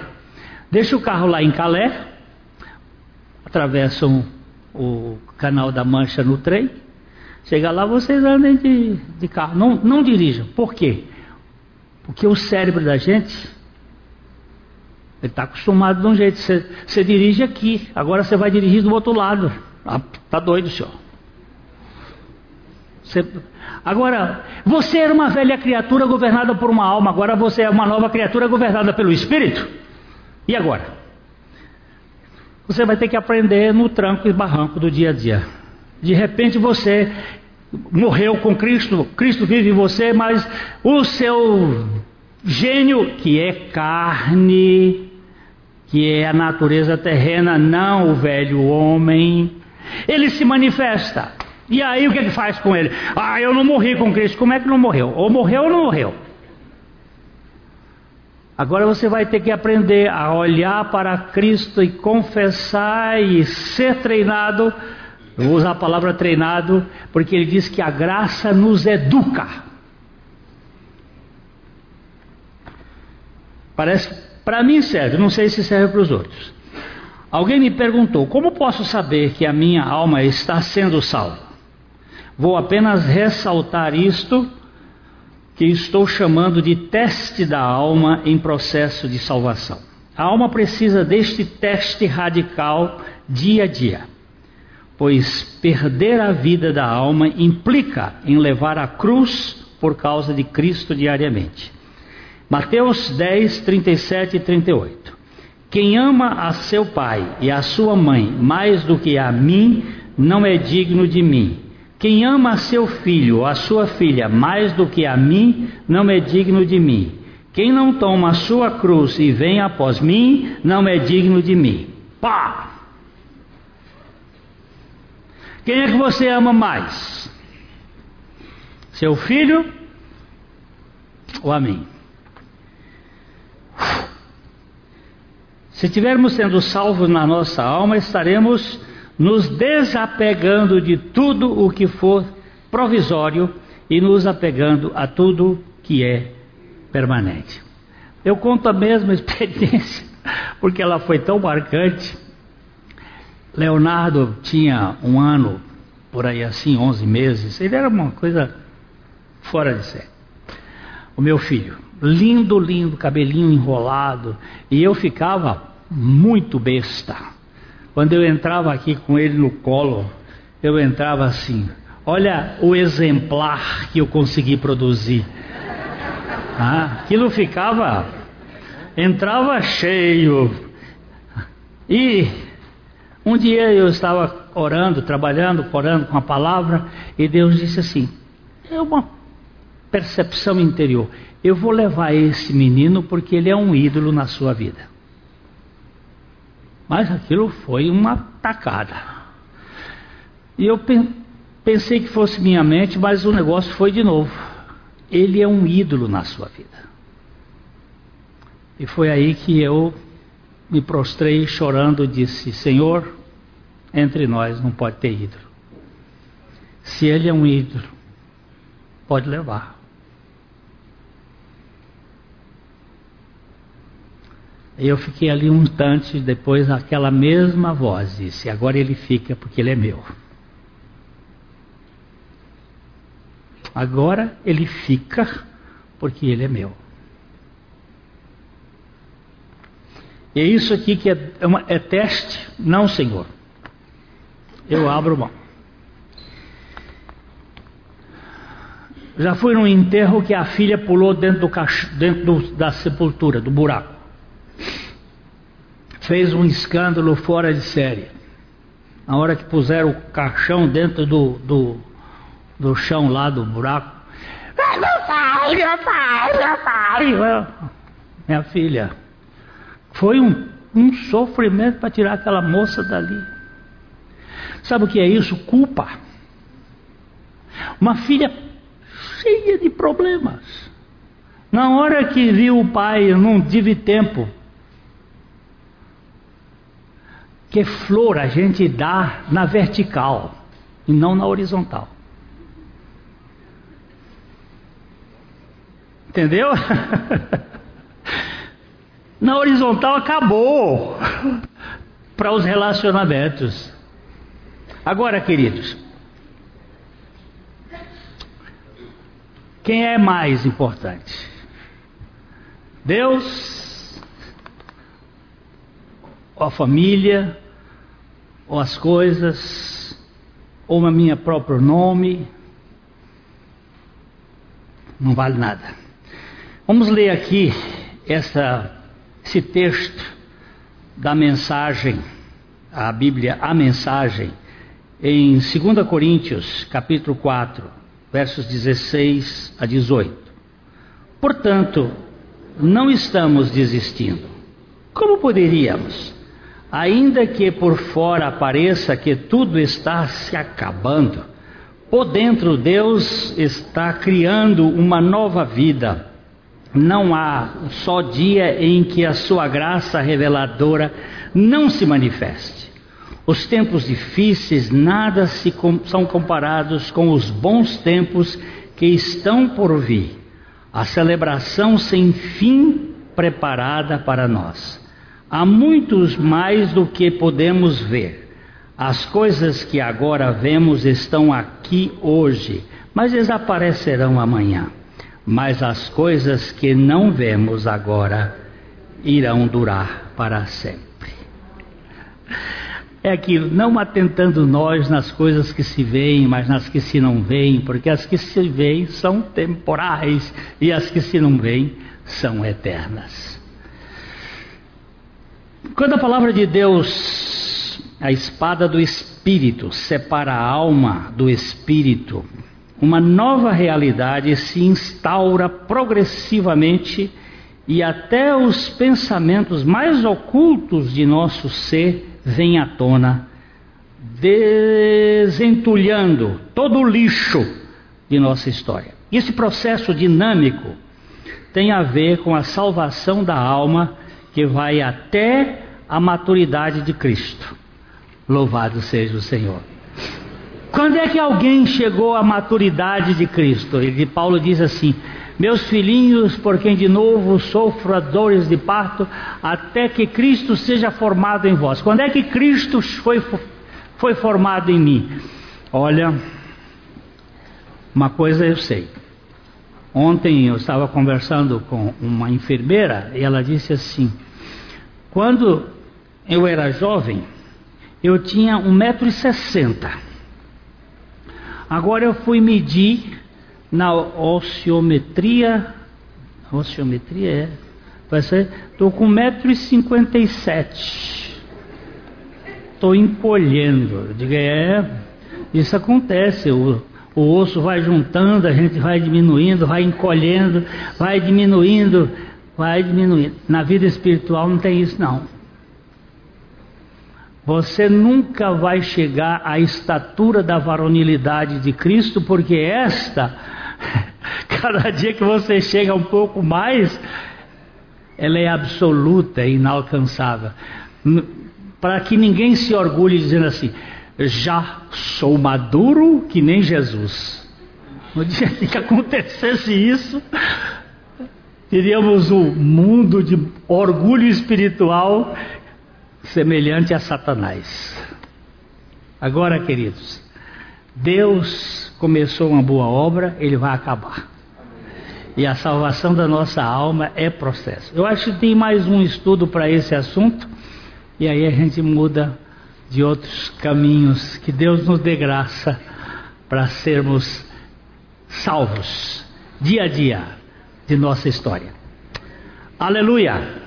Deixa 0.71 0.95
o 0.95 1.01
carro 1.01 1.27
lá 1.27 1.43
em 1.43 1.51
Calais, 1.51 1.93
atravessam 3.45 4.25
o 4.73 5.17
canal 5.37 5.71
da 5.71 5.83
Mancha 5.83 6.23
no 6.23 6.37
trem. 6.37 6.69
Chega 7.43 7.71
lá, 7.71 7.85
vocês 7.85 8.23
andem 8.23 8.55
de, 8.55 8.95
de 8.95 9.27
carro. 9.27 9.57
Não, 9.57 9.75
não 9.75 10.03
dirijam. 10.03 10.45
Por 10.55 10.73
quê? 10.73 11.03
Porque 12.03 12.25
o 12.25 12.35
cérebro 12.35 12.83
da 12.83 12.97
gente 12.97 13.49
ele 15.21 15.31
está 15.31 15.43
acostumado 15.43 16.01
de 16.01 16.07
um 16.07 16.15
jeito. 16.15 16.37
Você, 16.37 16.65
você 16.85 17.03
dirige 17.03 17.43
aqui, 17.43 17.87
agora 17.93 18.23
você 18.23 18.35
vai 18.35 18.49
dirigir 18.49 18.81
do 18.81 18.91
outro 18.91 19.13
lado. 19.13 19.51
Ah, 19.85 20.01
tá 20.29 20.39
doido, 20.39 20.69
senhor. 20.69 20.91
Você... 23.11 23.25
Agora, 23.83 24.45
você 24.65 24.99
era 24.99 25.13
uma 25.13 25.29
velha 25.29 25.57
criatura 25.57 26.05
governada 26.05 26.55
por 26.55 26.69
uma 26.69 26.85
alma, 26.85 27.11
agora 27.11 27.35
você 27.35 27.63
é 27.63 27.69
uma 27.69 27.85
nova 27.85 28.09
criatura 28.09 28.47
governada 28.47 28.93
pelo 28.93 29.11
Espírito. 29.11 29.67
E 30.47 30.55
agora? 30.55 31.01
Você 32.67 32.85
vai 32.85 32.95
ter 32.95 33.09
que 33.09 33.17
aprender 33.17 33.73
no 33.73 33.89
tranco 33.89 34.29
e 34.29 34.33
barranco 34.33 34.79
do 34.79 34.89
dia 34.89 35.09
a 35.09 35.13
dia. 35.13 35.43
De 36.01 36.13
repente 36.13 36.57
você 36.57 37.11
morreu 37.91 38.37
com 38.37 38.55
Cristo, 38.55 39.05
Cristo 39.15 39.45
vive 39.45 39.69
em 39.69 39.73
você, 39.73 40.13
mas 40.13 40.47
o 40.81 41.03
seu 41.03 41.85
gênio, 42.45 43.15
que 43.17 43.41
é 43.41 43.51
carne, 43.71 45.11
que 45.87 46.09
é 46.09 46.29
a 46.29 46.33
natureza 46.33 46.97
terrena, 46.97 47.57
não 47.57 48.11
o 48.11 48.15
velho 48.15 48.63
homem, 48.63 49.57
ele 50.07 50.29
se 50.29 50.45
manifesta. 50.45 51.33
E 51.71 51.81
aí 51.81 52.05
o 52.05 52.11
que 52.11 52.17
ele 52.17 52.31
faz 52.31 52.59
com 52.59 52.75
ele? 52.75 52.91
Ah, 53.15 53.39
eu 53.39 53.53
não 53.53 53.63
morri 53.63 53.95
com 53.95 54.11
Cristo. 54.11 54.37
Como 54.37 54.51
é 54.51 54.59
que 54.59 54.67
não 54.67 54.77
morreu? 54.77 55.13
Ou 55.15 55.29
morreu 55.29 55.63
ou 55.63 55.69
não 55.69 55.83
morreu? 55.85 56.13
Agora 58.57 58.85
você 58.85 59.07
vai 59.07 59.25
ter 59.25 59.39
que 59.39 59.49
aprender 59.49 60.09
a 60.09 60.33
olhar 60.33 60.91
para 60.91 61.17
Cristo 61.17 61.81
e 61.81 61.89
confessar 61.89 63.21
e 63.23 63.45
ser 63.45 63.95
treinado. 64.01 64.73
Eu 65.37 65.45
vou 65.45 65.55
usar 65.55 65.71
a 65.71 65.75
palavra 65.75 66.13
treinado, 66.13 66.85
porque 67.13 67.37
ele 67.37 67.45
diz 67.45 67.69
que 67.69 67.81
a 67.81 67.89
graça 67.89 68.51
nos 68.51 68.85
educa. 68.85 69.47
Parece, 73.77 74.13
para 74.43 74.61
mim 74.61 74.81
serve, 74.81 75.17
não 75.17 75.29
sei 75.29 75.47
se 75.47 75.63
serve 75.63 75.93
para 75.93 76.01
os 76.01 76.11
outros. 76.11 76.53
Alguém 77.31 77.61
me 77.61 77.71
perguntou: 77.71 78.27
como 78.27 78.51
posso 78.51 78.83
saber 78.83 79.31
que 79.31 79.45
a 79.45 79.53
minha 79.53 79.81
alma 79.81 80.21
está 80.21 80.59
sendo 80.59 81.01
salva? 81.01 81.50
Vou 82.41 82.57
apenas 82.57 83.05
ressaltar 83.05 83.93
isto 83.93 84.49
que 85.55 85.65
estou 85.65 86.07
chamando 86.07 86.59
de 86.59 86.75
teste 86.75 87.45
da 87.45 87.59
alma 87.59 88.23
em 88.25 88.35
processo 88.35 89.07
de 89.07 89.19
salvação. 89.19 89.77
A 90.17 90.23
alma 90.23 90.49
precisa 90.49 91.05
deste 91.05 91.45
teste 91.45 92.07
radical 92.07 92.99
dia 93.29 93.65
a 93.65 93.67
dia, 93.67 94.01
pois 94.97 95.43
perder 95.61 96.19
a 96.19 96.31
vida 96.31 96.73
da 96.73 96.83
alma 96.83 97.27
implica 97.27 98.15
em 98.25 98.39
levar 98.39 98.75
a 98.75 98.87
cruz 98.87 99.63
por 99.79 99.95
causa 99.95 100.33
de 100.33 100.43
Cristo 100.43 100.95
diariamente. 100.95 101.71
Mateus 102.49 103.11
10, 103.11 103.59
37 103.59 104.37
e 104.37 104.39
38. 104.39 105.15
Quem 105.69 105.95
ama 105.95 106.47
a 106.47 106.53
seu 106.53 106.87
pai 106.87 107.37
e 107.39 107.51
a 107.51 107.61
sua 107.61 107.95
mãe 107.95 108.23
mais 108.23 108.83
do 108.83 108.97
que 108.97 109.15
a 109.15 109.31
mim, 109.31 109.85
não 110.17 110.43
é 110.43 110.57
digno 110.57 111.07
de 111.07 111.21
mim. 111.21 111.69
Quem 112.01 112.25
ama 112.25 112.57
seu 112.57 112.87
filho 112.87 113.37
ou 113.37 113.45
a 113.45 113.53
sua 113.53 113.85
filha 113.85 114.27
mais 114.27 114.73
do 114.73 114.87
que 114.87 115.05
a 115.05 115.15
mim, 115.15 115.69
não 115.87 116.09
é 116.09 116.19
digno 116.19 116.65
de 116.65 116.79
mim. 116.79 117.19
Quem 117.53 117.71
não 117.71 117.93
toma 117.93 118.29
a 118.29 118.33
sua 118.33 118.79
cruz 118.79 119.19
e 119.19 119.31
vem 119.31 119.61
após 119.61 119.99
mim, 119.99 120.57
não 120.63 120.87
é 120.87 120.97
digno 120.97 121.43
de 121.43 121.55
mim. 121.55 121.93
Pá! 122.19 122.71
Quem 125.63 125.81
é 125.81 125.91
que 125.91 125.97
você 125.97 126.27
ama 126.27 126.51
mais? 126.51 127.31
Seu 128.93 129.15
filho 129.15 129.71
ou 131.43 131.51
a 131.51 131.59
mim? 131.59 131.85
Se 135.69 135.85
estivermos 135.85 136.33
sendo 136.33 136.59
salvos 136.61 137.07
na 137.07 137.27
nossa 137.27 137.61
alma, 137.61 137.95
estaremos 137.95 138.79
nos 139.17 139.49
desapegando 139.49 140.81
de 140.81 140.97
tudo 140.97 141.63
o 141.63 141.69
que 141.69 141.87
for 141.87 142.25
provisório 142.69 143.53
e 143.89 143.99
nos 143.99 144.25
apegando 144.25 144.91
a 144.95 145.05
tudo 145.05 145.63
que 145.83 146.03
é 146.03 146.31
permanente. 146.91 147.61
Eu 148.23 148.37
conto 148.37 148.69
a 148.69 148.73
mesma 148.73 149.13
experiência, 149.13 150.05
porque 150.59 150.81
ela 150.81 150.99
foi 150.99 151.19
tão 151.19 151.39
marcante. 151.39 152.17
Leonardo 153.55 154.37
tinha 154.41 154.95
um 155.03 155.19
ano, 155.19 155.59
por 156.11 156.25
aí 156.25 156.43
assim, 156.43 156.77
11 156.77 157.05
meses, 157.05 157.59
ele 157.59 157.75
era 157.75 157.89
uma 157.89 158.11
coisa 158.11 158.55
fora 159.41 159.73
de 159.73 159.85
série. 159.85 160.07
O 161.17 161.21
meu 161.21 161.37
filho, 161.37 161.77
lindo, 162.01 162.57
lindo, 162.57 162.95
cabelinho 162.95 163.51
enrolado, 163.51 164.37
e 164.69 164.81
eu 164.81 164.93
ficava 164.93 165.69
muito 165.89 166.57
besta. 166.57 167.17
Quando 167.93 168.13
eu 168.13 168.25
entrava 168.25 168.73
aqui 168.73 168.95
com 168.95 169.19
ele 169.19 169.37
no 169.37 169.49
colo, 169.49 170.05
eu 170.63 170.79
entrava 170.79 171.25
assim: 171.25 171.69
olha 172.05 172.55
o 172.61 172.75
exemplar 172.75 173.89
que 173.91 173.99
eu 173.99 174.07
consegui 174.07 174.57
produzir. 174.57 175.25
Ah, 176.63 176.99
aquilo 177.01 177.29
ficava, 177.31 178.05
entrava 178.95 179.59
cheio. 179.61 180.51
E 181.89 182.27
um 183.25 183.37
dia 183.37 183.73
eu 183.73 183.87
estava 183.87 184.47
orando, 184.53 185.01
trabalhando, 185.01 185.65
orando 185.71 186.05
com 186.05 186.17
a 186.17 186.21
palavra, 186.21 186.85
e 187.17 187.27
Deus 187.27 187.57
disse 187.57 187.79
assim: 187.79 188.09
é 188.69 188.79
uma 188.79 189.09
percepção 189.89 190.59
interior. 190.59 191.09
Eu 191.43 191.55
vou 191.55 191.71
levar 191.71 192.13
esse 192.13 192.53
menino 192.53 193.01
porque 193.01 193.35
ele 193.35 193.49
é 193.49 193.55
um 193.55 193.73
ídolo 193.73 194.11
na 194.11 194.27
sua 194.27 194.53
vida. 194.53 194.90
Mas 196.91 197.09
aquilo 197.09 197.47
foi 197.47 197.89
uma 197.89 198.17
tacada. 198.41 199.01
E 200.57 200.65
eu 200.65 200.77
pensei 201.63 202.01
que 202.01 202.09
fosse 202.09 202.41
minha 202.41 202.61
mente, 202.65 202.99
mas 202.99 203.23
o 203.23 203.31
negócio 203.31 203.73
foi 203.75 203.93
de 203.93 204.03
novo. 204.03 204.29
Ele 205.09 205.41
é 205.41 205.47
um 205.47 205.65
ídolo 205.65 206.09
na 206.09 206.25
sua 206.25 206.49
vida. 206.49 206.89
E 208.77 208.85
foi 208.85 209.09
aí 209.09 209.33
que 209.33 209.57
eu 209.61 209.93
me 210.69 210.81
prostrei 210.81 211.47
chorando 211.47 212.03
e 212.03 212.07
disse: 212.07 212.51
Senhor, 212.51 213.07
entre 213.93 214.27
nós 214.27 214.61
não 214.61 214.71
pode 214.71 214.97
ter 214.97 215.13
ídolo. 215.13 215.47
Se 216.83 217.05
ele 217.05 217.29
é 217.29 217.33
um 217.33 217.47
ídolo, 217.47 217.87
pode 219.07 219.29
levar. 219.29 219.80
Eu 224.83 224.97
fiquei 224.97 225.29
ali 225.29 225.47
um 225.47 225.61
instante, 225.61 226.19
depois 226.19 226.67
aquela 226.67 227.11
mesma 227.11 227.71
voz 227.71 228.17
disse: 228.17 228.49
Agora 228.49 228.79
ele 228.79 228.95
fica 228.95 229.35
porque 229.35 229.61
ele 229.61 229.69
é 229.69 229.75
meu. 229.75 230.03
Agora 233.75 234.35
ele 234.43 234.65
fica 234.65 235.45
porque 235.99 236.25
ele 236.25 236.45
é 236.45 236.47
meu. 236.47 236.73
E 240.33 240.39
é 240.39 240.45
isso 240.45 240.73
aqui 240.73 240.95
que 240.95 241.11
é, 241.11 241.31
é, 241.39 241.45
uma, 241.45 241.63
é 241.67 241.77
teste? 241.77 242.49
Não, 242.57 242.87
Senhor. 242.87 243.27
Eu 244.67 244.89
abro 244.89 245.15
mão. 245.15 245.29
Já 249.15 249.35
fui 249.35 249.53
num 249.53 249.67
enterro 249.67 250.23
que 250.23 250.33
a 250.33 250.43
filha 250.45 250.79
pulou 250.79 251.13
dentro, 251.13 251.47
do, 251.47 251.51
dentro 251.99 252.25
do, 252.25 252.55
da 252.55 252.71
sepultura, 252.71 253.39
do 253.39 253.51
buraco 253.51 254.00
fez 256.01 256.33
um 256.33 256.43
escândalo 256.45 257.15
fora 257.15 257.53
de 257.53 257.61
série. 257.61 258.09
Na 259.07 259.17
hora 259.17 259.35
que 259.35 259.45
puseram 259.45 259.89
o 259.89 260.01
caixão 260.11 260.67
dentro 260.67 261.05
do, 261.05 261.39
do, 261.39 261.77
do 262.59 262.75
chão 262.75 263.09
lá 263.09 263.29
do 263.29 263.45
buraco. 263.45 263.89
Meu 264.57 265.07
pai, 265.07 265.55
meu 265.55 265.77
pai, 265.79 266.37
meu 266.37 266.57
pai. 266.57 267.47
Minha 268.27 268.43
filha. 268.43 268.91
Foi 269.93 270.19
um, 270.19 270.49
um 270.73 270.93
sofrimento 270.93 271.79
para 271.79 271.89
tirar 271.89 272.13
aquela 272.13 272.41
moça 272.41 272.83
dali. 272.83 273.21
Sabe 274.63 274.85
o 274.85 274.87
que 274.87 274.99
é 274.99 275.07
isso? 275.07 275.35
Culpa. 275.45 275.87
Uma 277.79 277.95
filha 277.95 278.31
cheia 279.21 279.57
de 279.57 279.69
problemas. 279.69 280.71
Na 281.51 281.71
hora 281.71 282.05
que 282.05 282.31
viu 282.31 282.59
o 282.59 282.67
pai, 282.67 283.13
não 283.13 283.41
tive 283.41 283.75
tempo 283.75 284.27
que 287.51 287.65
flor 287.65 288.17
a 288.17 288.27
gente 288.27 288.67
dá 288.69 289.25
na 289.29 289.45
vertical 289.45 290.33
e 290.87 290.93
não 290.93 291.13
na 291.13 291.27
horizontal. 291.27 291.89
Entendeu? 296.07 296.47
na 299.19 299.37
horizontal 299.37 299.97
acabou 299.97 300.97
para 302.15 302.31
os 302.31 302.45
relacionamentos. 302.45 303.69
Agora, 304.85 305.19
queridos, 305.19 305.75
quem 309.61 309.85
é 309.85 309.97
mais 309.97 310.45
importante? 310.45 311.29
Deus 312.83 313.60
ou 316.41 316.47
a 316.47 316.51
família, 316.51 317.37
ou 318.47 318.59
as 318.59 318.75
coisas, 318.75 319.95
ou 320.67 320.79
o 320.79 320.91
meu 320.91 321.15
próprio 321.17 321.61
nome, 321.61 322.27
não 324.99 325.13
vale 325.13 325.37
nada. 325.37 325.75
Vamos 326.65 326.89
ler 326.89 327.11
aqui 327.11 327.53
essa, 328.07 328.75
esse 329.23 329.39
texto 329.39 330.03
da 330.97 331.13
mensagem, 331.13 331.99
a 332.73 332.91
Bíblia, 332.91 333.37
a 333.39 333.53
mensagem, 333.53 334.33
em 334.99 335.33
2 335.33 335.87
Coríntios, 335.87 336.63
capítulo 336.71 337.15
4, 337.17 337.63
versos 338.11 338.47
16 338.47 339.55
a 339.59 339.67
18. 339.67 340.17
Portanto, 341.19 341.91
não 342.59 342.89
estamos 342.89 343.51
desistindo. 343.51 344.27
Como 344.91 345.19
poderíamos? 345.19 346.19
Ainda 346.71 347.27
que 347.27 347.51
por 347.51 347.77
fora 347.77 348.31
pareça 348.31 348.95
que 348.95 349.15
tudo 349.15 349.59
está 349.59 350.07
se 350.07 350.37
acabando, 350.37 351.25
por 351.89 352.05
dentro 352.05 352.55
Deus 352.55 353.37
está 353.37 353.91
criando 353.91 354.65
uma 354.69 355.01
nova 355.01 355.43
vida. 355.43 356.07
Não 356.73 357.13
há 357.13 357.49
só 357.69 358.01
dia 358.01 358.63
em 358.63 358.85
que 358.85 359.05
a 359.05 359.11
sua 359.11 359.49
graça 359.49 359.99
reveladora 359.99 360.93
não 361.35 361.69
se 361.69 361.85
manifeste. 361.85 362.71
Os 363.27 363.45
tempos 363.45 363.85
difíceis 363.85 364.71
nada 364.71 365.27
se 365.27 365.51
com, 365.51 365.79
são 365.83 366.05
comparados 366.05 366.89
com 366.89 367.11
os 367.11 367.29
bons 367.29 367.77
tempos 367.77 368.39
que 368.77 368.85
estão 368.85 369.49
por 369.49 369.77
vir. 369.77 370.17
A 370.71 370.85
celebração 370.85 371.77
sem 371.77 372.13
fim 372.13 372.95
preparada 373.13 373.99
para 373.99 374.27
nós. 374.27 374.80
Há 375.33 375.45
muitos 375.45 376.17
mais 376.17 376.73
do 376.73 376.85
que 376.85 377.09
podemos 377.09 377.79
ver. 377.79 378.35
As 378.77 379.05
coisas 379.05 379.63
que 379.63 379.79
agora 379.79 380.29
vemos 380.33 380.85
estão 380.85 381.31
aqui 381.31 381.89
hoje, 382.01 382.61
mas 382.93 383.13
desaparecerão 383.13 384.19
amanhã. 384.19 384.67
Mas 385.25 385.63
as 385.63 385.87
coisas 385.87 386.51
que 386.51 386.75
não 386.75 387.13
vemos 387.13 387.65
agora 387.65 388.35
irão 389.05 389.47
durar 389.47 390.11
para 390.17 390.45
sempre. 390.47 391.11
É 393.01 393.13
aquilo, 393.13 393.49
não 393.49 393.79
atentando 393.79 394.45
nós 394.45 394.89
nas 394.89 395.13
coisas 395.13 395.53
que 395.53 395.63
se 395.63 395.81
veem, 395.81 396.27
mas 396.27 396.45
nas 396.45 396.67
que 396.67 396.81
se 396.81 396.99
não 396.99 397.23
veem, 397.23 397.61
porque 397.61 397.89
as 397.89 398.05
que 398.05 398.17
se 398.17 398.49
veem 398.49 398.85
são 398.87 399.21
temporais 399.21 400.33
e 400.59 400.73
as 400.73 400.91
que 400.91 400.99
se 400.99 401.21
não 401.21 401.37
veem 401.37 401.77
são 402.03 402.45
eternas. 402.45 403.30
Quando 405.75 405.93
a 405.93 405.99
palavra 405.99 406.33
de 406.33 406.45
Deus, 406.45 407.81
a 407.99 408.11
espada 408.11 408.67
do 408.67 408.79
Espírito, 408.79 409.71
separa 409.71 410.33
a 410.33 410.43
alma 410.43 411.13
do 411.15 411.29
Espírito, 411.29 412.25
uma 412.81 412.99
nova 412.99 413.51
realidade 413.51 414.35
se 414.35 414.63
instaura 414.63 415.47
progressivamente 415.47 417.11
e 417.67 417.83
até 417.83 418.35
os 418.35 418.69
pensamentos 418.69 419.63
mais 419.63 420.03
ocultos 420.03 420.91
de 420.91 421.05
nosso 421.05 421.47
ser 421.47 422.09
vêm 422.25 422.59
à 422.59 422.65
tona, 422.65 423.27
desentulhando 424.19 426.41
todo 426.55 426.79
o 426.79 426.87
lixo 426.87 427.45
de 428.09 428.19
nossa 428.19 428.49
história. 428.49 428.95
Esse 429.11 429.31
processo 429.31 429.93
dinâmico 429.93 430.71
tem 431.53 431.71
a 431.71 431.83
ver 431.83 432.17
com 432.19 432.33
a 432.35 432.41
salvação 432.41 433.23
da 433.23 433.37
alma 433.37 434.00
que 434.33 434.45
vai 434.45 434.81
até 434.81 435.63
a 435.87 435.99
maturidade 435.99 436.81
de 436.81 436.93
Cristo. 436.93 437.55
Louvado 438.27 438.81
seja 438.81 439.17
o 439.17 439.21
Senhor. 439.21 439.59
Quando 440.71 440.95
é 440.95 441.07
que 441.07 441.19
alguém 441.19 441.65
chegou 441.65 442.15
à 442.15 442.23
maturidade 442.23 443.13
de 443.13 443.27
Cristo? 443.27 443.77
Ele, 443.77 444.05
Paulo 444.05 444.39
diz 444.39 444.61
assim: 444.61 444.95
Meus 445.37 445.67
filhinhos, 445.67 446.37
por 446.37 446.57
quem 446.59 446.75
de 446.75 446.87
novo 446.87 447.39
sofro 447.39 447.99
dores 447.99 448.47
de 448.47 448.55
parto, 448.55 449.05
até 449.43 449.89
que 449.89 450.07
Cristo 450.07 450.55
seja 450.55 450.91
formado 450.91 451.47
em 451.47 451.55
vós. 451.55 451.81
Quando 451.81 451.99
é 451.99 452.09
que 452.09 452.23
Cristo 452.23 452.81
foi, 452.81 453.21
foi 453.97 454.13
formado 454.15 454.71
em 454.71 454.79
mim? 454.79 455.09
Olha, 455.73 456.13
uma 457.93 458.09
coisa 458.09 458.45
eu 458.45 458.55
sei. 458.55 458.87
Ontem 459.93 460.47
eu 460.47 460.55
estava 460.55 460.87
conversando 460.87 461.59
com 461.69 461.93
uma 462.01 462.29
enfermeira 462.29 463.11
e 463.13 463.21
ela 463.21 463.43
disse 463.43 463.73
assim: 463.73 464.11
quando 465.11 465.67
eu 466.27 466.47
era 466.47 466.71
jovem, 466.71 467.23
eu 468.01 468.17
tinha 468.19 468.57
1,60m. 468.57 469.91
Agora 471.69 472.05
eu 472.05 472.13
fui 472.13 472.39
medir 472.39 473.19
na 473.71 473.93
ociometria. 473.93 475.73
Ociometria 476.51 477.29
é. 477.29 477.49
Vai 478.09 478.21
ser. 478.21 478.49
Estou 478.71 478.91
com 478.91 479.07
1,57m. 479.07 481.31
Estou 482.73 482.95
encolhendo. 482.95 484.07
Eu 484.09 484.13
digo, 484.13 484.33
é. 484.33 484.89
Isso 485.53 485.75
acontece. 485.75 486.51
O, 486.51 486.81
o 487.15 487.35
osso 487.35 487.61
vai 487.61 487.81
juntando, 487.81 488.47
a 488.47 488.53
gente 488.53 488.79
vai 488.79 488.99
diminuindo, 488.99 489.67
vai 489.67 489.83
encolhendo, 489.83 490.63
vai 490.97 491.19
diminuindo 491.19 492.09
vai 492.61 492.83
diminuindo. 492.83 493.35
Na 493.49 493.63
vida 493.63 493.85
espiritual 493.85 494.47
não 494.47 494.59
tem 494.59 494.81
isso 494.81 494.99
não. 494.99 495.23
Você 497.43 497.89
nunca 497.89 498.53
vai 498.53 498.83
chegar 498.83 499.41
à 499.43 499.57
estatura 499.59 500.43
da 500.43 500.59
varonilidade 500.59 501.59
de 501.59 501.73
Cristo, 501.73 502.21
porque 502.21 502.55
esta, 502.55 503.35
cada 504.47 504.91
dia 504.91 505.13
que 505.13 505.23
você 505.23 505.59
chega 505.59 505.93
um 505.95 506.03
pouco 506.03 506.43
mais, 506.43 506.99
ela 508.15 508.37
é 508.37 508.47
absoluta 508.47 509.43
e 509.43 509.55
inalcançável. 509.55 510.51
Para 511.79 511.99
que 512.01 512.15
ninguém 512.15 512.55
se 512.55 512.75
orgulhe 512.75 513.17
dizendo 513.17 513.47
assim, 513.47 513.71
já 514.27 514.81
sou 514.91 515.37
maduro 515.37 516.25
que 516.29 516.41
nem 516.41 516.61
Jesus. 516.61 517.41
No 518.13 518.25
dia 518.25 518.49
que 518.49 518.77
acontecesse 518.77 519.73
isso, 519.73 520.21
teríamos 521.69 522.29
um 522.29 522.53
mundo 522.53 523.23
de 523.23 523.39
orgulho 523.67 524.27
espiritual 524.27 525.33
semelhante 526.23 526.93
a 526.93 526.99
Satanás. 526.99 527.97
Agora, 529.19 529.59
queridos, 529.59 530.21
Deus 530.95 531.93
começou 531.97 532.49
uma 532.49 532.61
boa 532.61 532.85
obra, 532.85 533.37
ele 533.39 533.55
vai 533.55 533.73
acabar. 533.73 534.29
E 535.37 535.47
a 535.47 535.55
salvação 535.55 536.13
da 536.13 536.27
nossa 536.27 536.61
alma 536.61 537.11
é 537.15 537.29
processo. 537.29 537.93
Eu 537.95 538.05
acho 538.05 538.33
que 538.33 538.39
tem 538.39 538.53
mais 538.53 538.85
um 538.85 539.01
estudo 539.01 539.47
para 539.47 539.69
esse 539.69 539.95
assunto, 539.95 540.49
e 541.17 541.27
aí 541.27 541.45
a 541.47 541.51
gente 541.51 541.81
muda 541.81 542.37
de 542.91 543.03
outros 543.03 543.49
caminhos. 543.61 544.37
Que 544.37 544.51
Deus 544.51 544.85
nos 544.85 544.99
dê 544.99 545.15
graça 545.15 545.79
para 546.47 546.67
sermos 546.67 547.49
salvos 548.27 549.25
dia 549.59 549.83
a 549.83 549.87
dia 549.87 550.37
de 550.87 550.97
nossa 550.97 551.29
história. 551.29 551.73
Aleluia! 552.77 553.61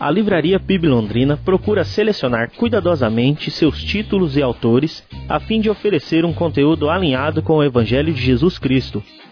A 0.00 0.10
Livraria 0.10 0.58
PIB 0.58 0.88
Londrina 0.88 1.36
procura 1.36 1.84
selecionar 1.84 2.50
cuidadosamente 2.56 3.52
seus 3.52 3.80
títulos 3.84 4.36
e 4.36 4.42
autores 4.42 5.06
a 5.28 5.38
fim 5.38 5.60
de 5.60 5.70
oferecer 5.70 6.24
um 6.24 6.32
conteúdo 6.32 6.90
alinhado 6.90 7.40
com 7.40 7.58
o 7.58 7.62
Evangelho 7.62 8.12
de 8.12 8.20
Jesus 8.20 8.58
Cristo. 8.58 9.00